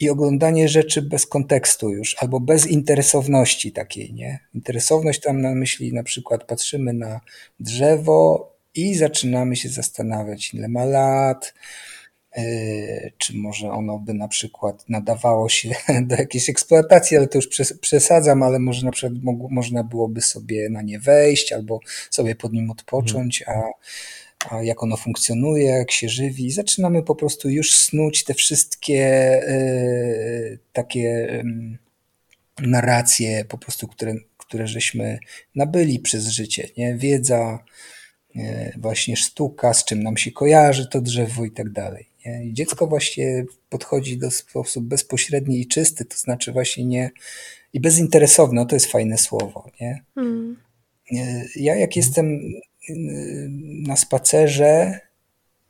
[0.00, 4.38] i oglądanie rzeczy bez kontekstu już, albo bez interesowności takiej, nie?
[4.54, 7.20] Interesowność tam na myśli na przykład patrzymy na
[7.60, 11.54] drzewo i zaczynamy się zastanawiać, ile ma lat,
[12.36, 15.70] yy, czy może ono by na przykład nadawało się
[16.08, 17.48] do jakiejś eksploatacji, ale to już
[17.80, 22.70] przesadzam, ale może na przykład można byłoby sobie na nie wejść albo sobie pod nim
[22.70, 23.62] odpocząć, a,
[24.50, 26.50] a jak ono funkcjonuje, jak się żywi.
[26.50, 28.94] Zaczynamy po prostu już snuć te wszystkie
[29.48, 35.18] yy, takie yy, narracje po prostu, które, które żeśmy
[35.54, 36.96] nabyli przez życie, nie?
[36.96, 37.97] Wiedza, E,
[38.76, 42.06] właśnie sztuka, z czym nam się kojarzy to drzewo i tak dalej.
[42.44, 47.10] I dziecko właśnie podchodzi do sposób bezpośredni i czysty, to znaczy właśnie nie
[47.72, 50.04] i bezinteresowny, to jest fajne słowo, nie?
[50.14, 50.56] Hmm.
[51.12, 52.92] E, ja jak jestem e,
[53.86, 55.00] na spacerze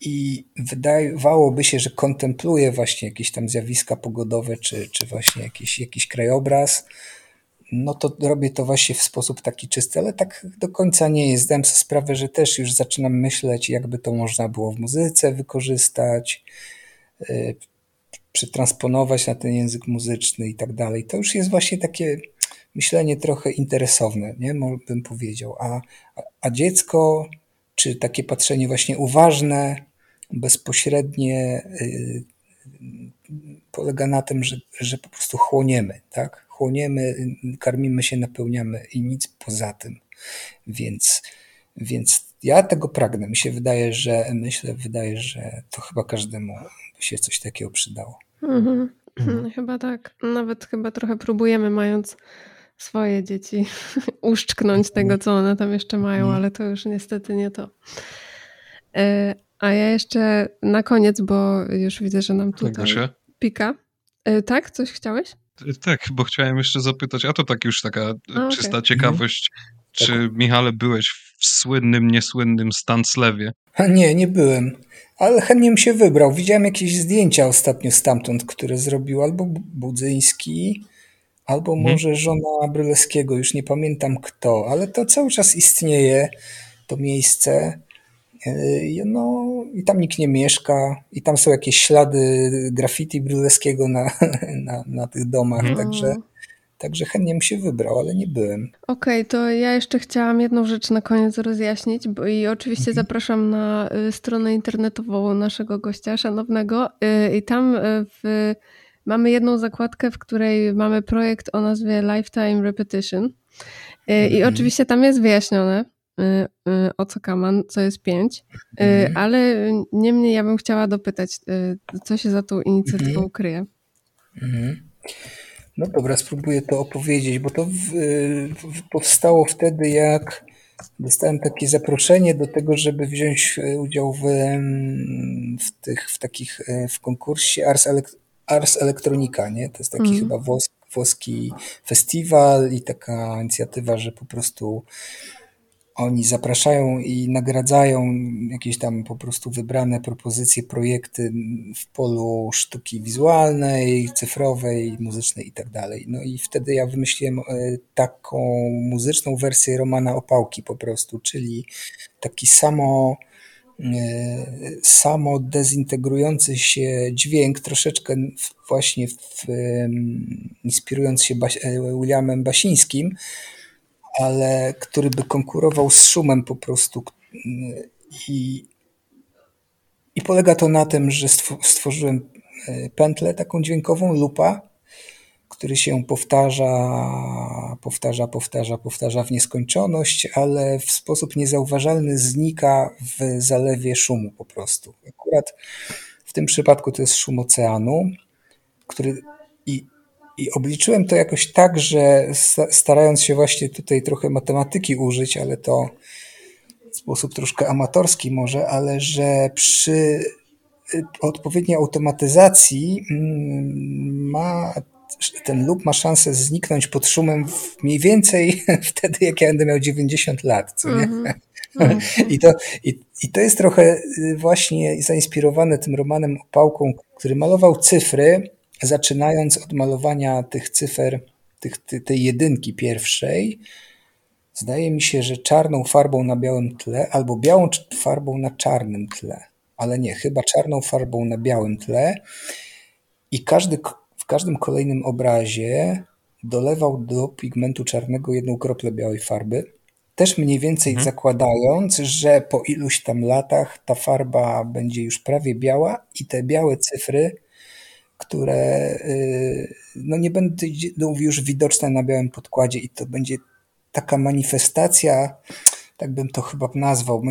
[0.00, 6.08] i wydawałoby się, że kontempluję właśnie jakieś tam zjawiska pogodowe, czy, czy właśnie jakiś, jakiś
[6.08, 6.86] krajobraz,
[7.72, 11.44] no to robię to właśnie w sposób taki czysty, ale tak do końca nie jest.
[11.44, 16.44] Zdałem sobie sprawę, że też już zaczynam myśleć, jakby to można było w muzyce wykorzystać,
[17.28, 17.56] yy,
[18.32, 21.04] przetransponować na ten język muzyczny i tak dalej.
[21.04, 22.20] To już jest właśnie takie
[22.74, 24.54] myślenie trochę interesowne, nie?
[24.88, 25.56] bym powiedział.
[25.60, 25.80] A,
[26.40, 27.28] a dziecko,
[27.74, 29.76] czy takie patrzenie właśnie uważne,
[30.30, 32.24] bezpośrednie, yy,
[33.72, 36.47] polega na tym, że, że po prostu chłoniemy, tak?
[36.58, 37.14] Chłoniemy,
[37.58, 39.96] karmimy się, napełniamy i nic poza tym.
[40.66, 41.22] Więc,
[41.76, 43.28] więc ja tego pragnę.
[43.28, 46.54] Mi się wydaje, że myślę, wydaje, że to chyba każdemu
[46.96, 48.18] by się coś takiego przydało.
[48.42, 48.90] Mhm.
[49.20, 49.50] Mhm.
[49.56, 50.14] Chyba tak.
[50.22, 52.16] Nawet chyba trochę próbujemy, mając
[52.76, 53.66] swoje dzieci,
[54.20, 55.20] uszczknąć tego, mhm.
[55.20, 56.36] co one tam jeszcze mają, mhm.
[56.36, 57.70] ale to już niestety nie to.
[58.96, 62.86] E, a ja jeszcze na koniec, bo już widzę, że nam tutaj
[63.38, 63.74] pika.
[64.24, 64.70] E, tak?
[64.70, 65.32] Coś chciałeś?
[65.80, 68.82] Tak, bo chciałem jeszcze zapytać, a to tak już taka a, czysta okay.
[68.82, 69.50] ciekawość.
[69.52, 69.78] Mhm.
[69.92, 70.38] Czy tak.
[70.38, 73.52] Michale byłeś w słynnym, niesłynnym Stanslewie?
[73.88, 74.76] Nie, nie byłem,
[75.18, 76.32] ale chętnie bym się wybrał.
[76.32, 79.44] Widziałem jakieś zdjęcia ostatnio stamtąd, które zrobił albo
[79.74, 80.84] Budzyński,
[81.46, 81.92] albo hmm.
[81.92, 86.28] może żona Bryleskiego, już nie pamiętam kto, ale to cały czas istnieje,
[86.86, 87.80] to miejsce.
[88.48, 89.44] Yy, no
[89.74, 94.10] i tam nikt nie mieszka i tam są jakieś ślady graffiti Bryleskiego na,
[94.66, 95.76] na, na tych domach, mm.
[95.76, 96.16] także,
[96.78, 98.68] także chętnie bym się wybrał, ale nie byłem.
[98.86, 102.94] Okej, okay, to ja jeszcze chciałam jedną rzecz na koniec rozjaśnić bo i oczywiście mhm.
[102.94, 107.80] zapraszam na y, stronę internetową naszego gościa szanownego y, i tam y,
[108.22, 108.54] w,
[109.06, 113.32] mamy jedną zakładkę, w której mamy projekt o nazwie Lifetime Repetition
[114.08, 114.54] i mhm.
[114.54, 115.84] oczywiście tam jest wyjaśnione,
[116.96, 118.44] Ocokaman, co jest pięć,
[118.76, 119.16] mhm.
[119.16, 121.40] ale niemniej ja bym chciała dopytać,
[122.04, 123.30] co się za tą inicjatywą mhm.
[123.30, 123.64] kryje.
[124.42, 124.88] Mhm.
[125.78, 127.70] No dobra, spróbuję to opowiedzieć, bo to w,
[128.54, 130.44] w, powstało wtedy, jak
[130.98, 134.22] dostałem takie zaproszenie do tego, żeby wziąć udział w,
[135.60, 136.60] w, tych, w takich,
[136.90, 137.88] w konkursie Ars,
[138.46, 139.68] Ars Electronica, nie?
[139.68, 140.18] To jest taki mm.
[140.18, 141.52] chyba włos, włoski
[141.86, 144.84] festiwal i taka inicjatywa, że po prostu
[145.98, 148.14] oni zapraszają i nagradzają
[148.50, 151.32] jakieś tam po prostu wybrane propozycje, projekty
[151.76, 156.04] w polu sztuki wizualnej, cyfrowej, muzycznej i tak dalej.
[156.08, 157.42] No i wtedy ja wymyśliłem e,
[157.94, 158.38] taką
[158.70, 161.64] muzyczną wersję Romana Opałki po prostu, czyli
[162.20, 163.16] taki samo
[163.80, 163.84] e,
[164.82, 168.14] samo dezintegrujący się dźwięk, troszeczkę
[168.68, 169.46] właśnie w,
[170.64, 171.70] inspirując się e,
[172.00, 173.16] Williamem Basińskim,
[174.20, 177.04] ale który by konkurował z szumem po prostu.
[178.28, 178.64] I,
[180.14, 181.28] i polega to na tym, że
[181.62, 182.30] stworzyłem
[182.68, 184.68] e, pętlę taką dźwiękową, lupa,
[185.48, 186.66] który się powtarza,
[187.80, 194.94] powtarza, powtarza, powtarza w nieskończoność, ale w sposób niezauważalny znika w zalewie szumu po prostu.
[195.08, 195.54] Akurat
[196.24, 198.04] w tym przypadku to jest szum oceanu,
[198.86, 199.22] który
[200.38, 202.26] i obliczyłem to jakoś tak, że
[202.70, 205.90] starając się właśnie tutaj trochę matematyki użyć, ale to
[206.92, 210.24] w sposób troszkę amatorski może, ale że przy
[210.94, 214.74] y, odpowiedniej automatyzacji mm, ma
[215.44, 217.46] ten lub ma szansę zniknąć pod szumem
[217.82, 221.02] mniej więcej wtedy, jak ja będę miał 90 lat, co nie?
[221.02, 221.24] Mm
[221.78, 222.00] -hmm.
[222.28, 222.52] I, to,
[222.84, 223.82] i, I to jest trochę
[224.18, 231.20] y, właśnie zainspirowane tym Romanem Opałką, który malował cyfry, zaczynając od malowania tych cyfer,
[231.60, 233.58] tych, tej jedynki pierwszej,
[234.54, 239.44] zdaje mi się, że czarną farbą na białym tle albo białą farbą na czarnym tle,
[239.76, 242.14] ale nie, chyba czarną farbą na białym tle.
[243.30, 243.78] I każdy,
[244.16, 246.02] w każdym kolejnym obrazie
[246.42, 249.72] dolewał do pigmentu czarnego jedną kroplę białej farby,
[250.14, 251.04] też mniej więcej mhm.
[251.04, 256.76] zakładając, że po iluś tam latach ta farba będzie już prawie biała i te białe
[256.76, 257.36] cyfry
[258.18, 263.36] które y, no nie będą już widoczne na białym podkładzie i to będzie
[263.92, 265.36] taka manifestacja,
[265.96, 267.22] tak bym to chyba nazwał,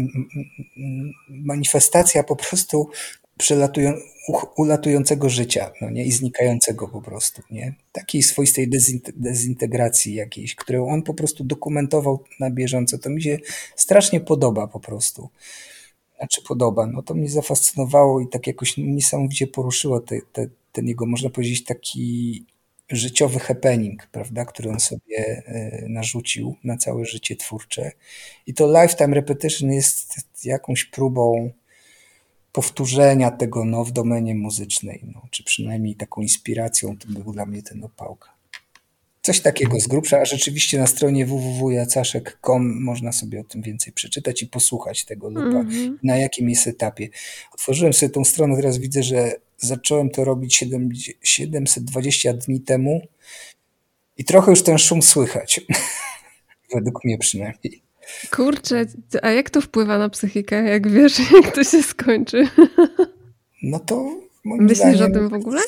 [1.30, 2.90] manifestacja po prostu
[3.38, 3.94] przelatują,
[4.58, 8.70] ulatującego życia, no nie, i znikającego po prostu, nie, takiej swoistej
[9.16, 13.40] dezintegracji jakiejś, którą on po prostu dokumentował na bieżąco, to mi się
[13.76, 15.30] strasznie podoba po prostu.
[16.18, 20.48] Znaczy podoba, no to mnie zafascynowało i tak jakoś niesamowicie poruszyło te, te,
[20.78, 22.46] ten jego, można powiedzieć, taki
[22.90, 27.92] życiowy happening, prawda, który on sobie e, narzucił na całe życie twórcze.
[28.48, 30.16] I to lifetime repetition jest
[30.46, 31.52] jakąś próbą
[32.52, 37.64] powtórzenia tego no, w domenie muzycznej, no, czy przynajmniej taką inspiracją to był dla mnie
[37.64, 38.37] ten opałka.
[39.28, 44.44] Coś takiego z grubsza, a rzeczywiście na stronie www.jacaszek.com można sobie o tym więcej przeczytać
[44.44, 45.98] i posłuchać tego lupa, mm -hmm.
[46.04, 47.10] na jakim jest etapie.
[47.54, 50.90] Otworzyłem sobie tą stronę, teraz widzę, że zacząłem to robić 7,
[51.24, 53.08] 720 dni temu
[54.18, 55.62] i trochę już ten szum słychać.
[56.76, 57.82] Według mnie przynajmniej.
[58.32, 58.86] Kurczę,
[59.22, 62.48] a jak to wpływa na psychikę, jak wiesz, jak to się skończy?
[63.64, 65.62] No to Myślisz o tym w ogóle?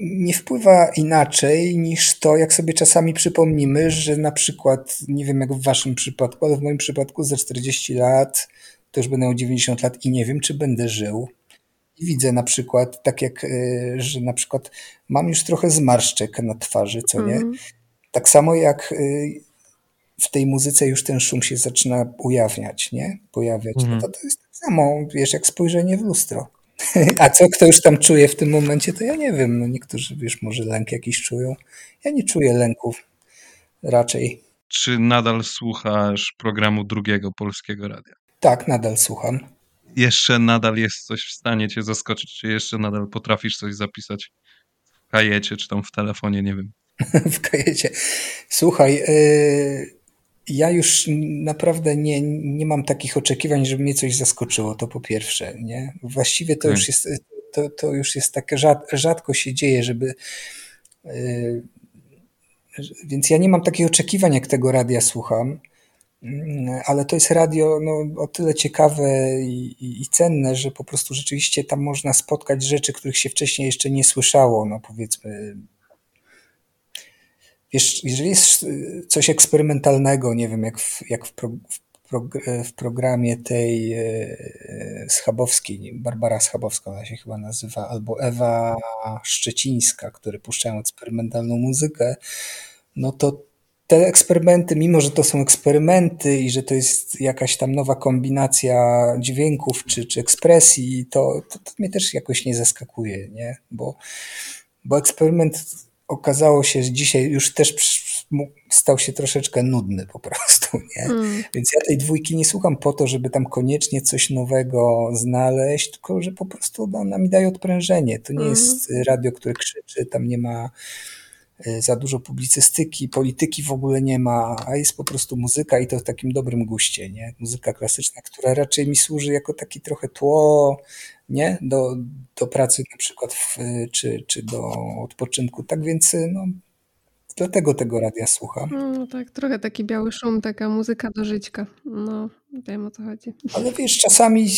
[0.00, 5.52] Nie wpływa inaczej niż to, jak sobie czasami przypomnimy, że na przykład, nie wiem jak
[5.52, 8.48] w waszym przypadku, ale w moim przypadku za 40 lat
[8.90, 11.28] to już będę miał 90 lat i nie wiem, czy będę żył.
[11.98, 13.48] I widzę na przykład, tak jak, e,
[13.96, 14.70] że na przykład
[15.08, 17.34] mam już trochę zmarszczek na twarzy, co nie?
[17.34, 17.52] Mm.
[18.12, 18.96] Tak samo jak e,
[20.20, 23.18] w tej muzyce już ten szum się zaczyna ujawniać, nie?
[23.32, 23.76] Pojawiać.
[23.84, 23.90] Mm.
[23.90, 26.48] No to, to jest tak samo, wiesz, jak spojrzenie w lustro.
[27.18, 29.58] A co kto już tam czuje w tym momencie, to ja nie wiem.
[29.58, 31.54] No niektórzy, wiesz, może lęk jakiś czują.
[32.04, 33.08] Ja nie czuję lęków
[33.82, 34.42] raczej.
[34.68, 38.14] Czy nadal słuchasz programu drugiego polskiego radia?
[38.40, 39.38] Tak, nadal słucham.
[39.96, 42.38] Jeszcze nadal jest coś w stanie cię zaskoczyć?
[42.40, 44.32] Czy jeszcze nadal potrafisz coś zapisać
[44.84, 46.72] w kajecie, czy tam w telefonie, nie wiem.
[47.36, 47.90] w kajecie.
[48.48, 49.95] Słuchaj, yy,
[50.48, 55.54] ja już naprawdę nie, nie mam takich oczekiwań, żeby mnie coś zaskoczyło, to po pierwsze,
[55.62, 55.92] nie?
[56.02, 56.86] Właściwie to już hmm.
[56.88, 58.56] jest, to, to już jest takie,
[58.92, 60.14] rzadko się dzieje, żeby
[61.04, 61.62] yy,
[63.04, 65.60] więc ja nie mam takich oczekiwań, jak tego radia słucham,
[66.22, 70.84] mm, ale to jest radio no, o tyle ciekawe i, i, i, cenne, że po
[70.84, 75.56] prostu rzeczywiście tam można spotkać rzeczy, których się wcześniej jeszcze nie słyszało, no powiedzmy
[78.02, 82.72] jeżeli jest y, coś eksperymentalnego, nie wiem, jak w, jak w, pro, w prog- w
[82.72, 84.36] programie tej e,
[85.08, 88.76] Schabowskiej, Barbara Schabowska ona się chyba nazywa, albo Ewa
[89.22, 92.16] Szczecińska, które puszczają eksperymentalną muzykę,
[92.96, 93.42] no to
[93.86, 99.06] te eksperymenty, mimo że to są eksperymenty i że to jest jakaś tam nowa kombinacja
[99.18, 103.56] dźwięków czy, czy ekspresji, to, to, to mnie też jakoś nie zaskakuje, nie?
[103.70, 103.96] Bo,
[104.84, 107.74] bo eksperyment okazało się że dzisiaj już też
[108.70, 111.04] stał się troszeczkę nudny po prostu, nie?
[111.04, 111.42] Mm.
[111.54, 116.22] Więc ja tej dwójki nie słucham po to, żeby tam koniecznie coś nowego znaleźć, tylko
[116.22, 118.18] że po prostu ona mi daje odprężenie.
[118.18, 118.50] To nie mm.
[118.50, 120.70] jest radio, które krzyczy, tam nie ma
[121.78, 125.98] za dużo publicystyki, polityki w ogóle nie ma, a jest po prostu muzyka i to
[125.98, 127.34] w takim dobrym guście, nie?
[127.38, 130.76] Muzyka klasyczna, która raczej mi służy jako taki trochę tło,
[131.28, 131.58] nie?
[131.62, 131.96] Do,
[132.36, 133.58] do pracy na przykład, w,
[133.92, 135.62] czy, czy do odpoczynku.
[135.62, 136.44] Tak więc no,
[137.36, 138.70] Dlatego tego radia słucham.
[138.70, 141.66] No tak, trochę taki biały szum, taka muzyka do żyćka.
[141.84, 143.32] No, wiem o co chodzi.
[143.52, 144.48] Ale wiesz, czasami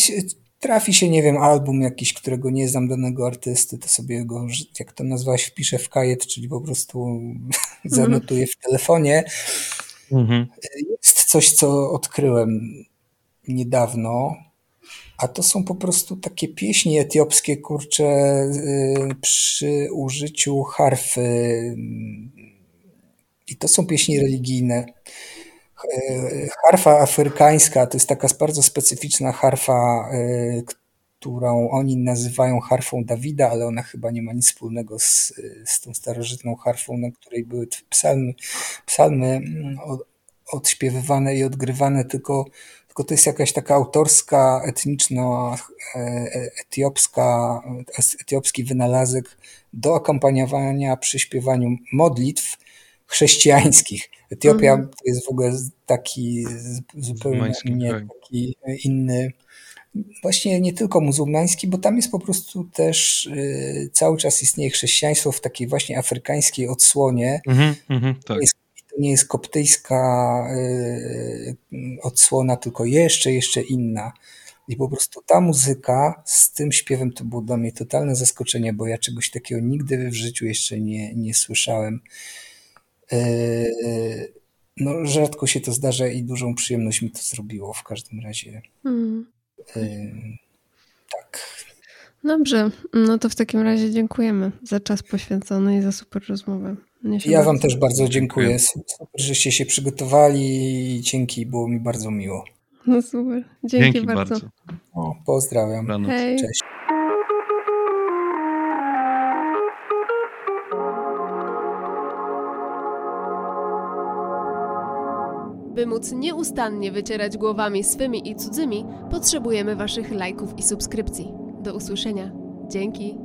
[0.61, 4.46] trafi się, nie wiem, album jakiś, którego nie znam danego artysty, to sobie go,
[4.80, 7.50] jak to nazwałaś, wpiszę w kajet, czyli po prostu mhm.
[7.84, 9.24] zanotuję w telefonie.
[10.12, 10.46] Mhm.
[11.02, 12.61] Jest coś, co odkryłem
[13.48, 14.36] niedawno,
[15.18, 18.04] a to są po prostu takie pieśni etiopskie, kurcze,
[18.42, 21.76] y, przy użyciu harfy
[23.48, 24.86] i to są pieśni religijne.
[25.85, 30.62] E, harfa afrykańska to jest taka bardzo specyficzna harfa, e,
[31.18, 35.33] którą oni nazywają harfą Dawida, ale ona chyba nie ma nic wspólnego z,
[35.66, 38.35] z tą starożytną harfą, na której były psalmy,
[38.87, 39.79] psalmy mm,
[40.53, 42.45] odśpiewywane i odgrywane, tylko,
[42.87, 45.57] tylko to jest jakaś taka autorska, etniczna,
[45.95, 47.61] e, etiopska,
[48.20, 49.39] etiopski wynalazek
[49.72, 52.67] do akompaniowania przy śpiewaniu modlitw,
[53.09, 54.11] chrześcijańskich.
[54.30, 54.88] Etiopia mm.
[54.88, 55.52] to jest w ogóle
[55.86, 56.46] taki
[56.94, 59.32] zupełnie nie, taki inny,
[60.22, 65.32] właśnie nie tylko muzułmański, bo tam jest po prostu też y, cały czas istnieje chrześcijaństwo
[65.32, 67.40] w takiej właśnie afrykańskiej odsłonie.
[67.46, 68.24] Mm -hmm, tak.
[68.24, 68.54] to, jest,
[68.90, 71.56] to nie jest koptyjska y,
[72.02, 74.12] odsłona, tylko jeszcze, jeszcze inna.
[74.68, 78.86] I po prostu ta muzyka z tym śpiewem to było dla mnie totalne zaskoczenie, bo
[78.86, 82.00] ja czegoś takiego nigdy w życiu jeszcze nie, nie słyszałem.
[83.12, 84.32] Yy,
[84.76, 88.62] no, rzadko się to zdarza i dużą przyjemność mi to zrobiło w każdym razie.
[88.84, 89.26] Mm.
[91.12, 91.40] Tak.
[92.24, 96.76] Dobrze, no to w takim razie dziękujemy za czas poświęcony i za super rozmowę.
[97.26, 98.59] Ja Wam też bardzo dziękuję.
[98.59, 102.44] Super, żeście się przygotowali i dzięki, było mi bardzo miło.
[102.86, 104.34] No super, dzięki, dzięki bardzo.
[104.34, 104.46] bardzo.
[104.92, 106.06] O, pozdrawiam.
[106.06, 106.38] Hej.
[106.38, 106.61] Cześć.
[115.79, 121.33] By móc nieustannie wycierać głowami swymi i cudzymi, potrzebujemy Waszych lajków i subskrypcji.
[121.61, 122.31] Do usłyszenia.
[122.68, 123.18] Dzięki.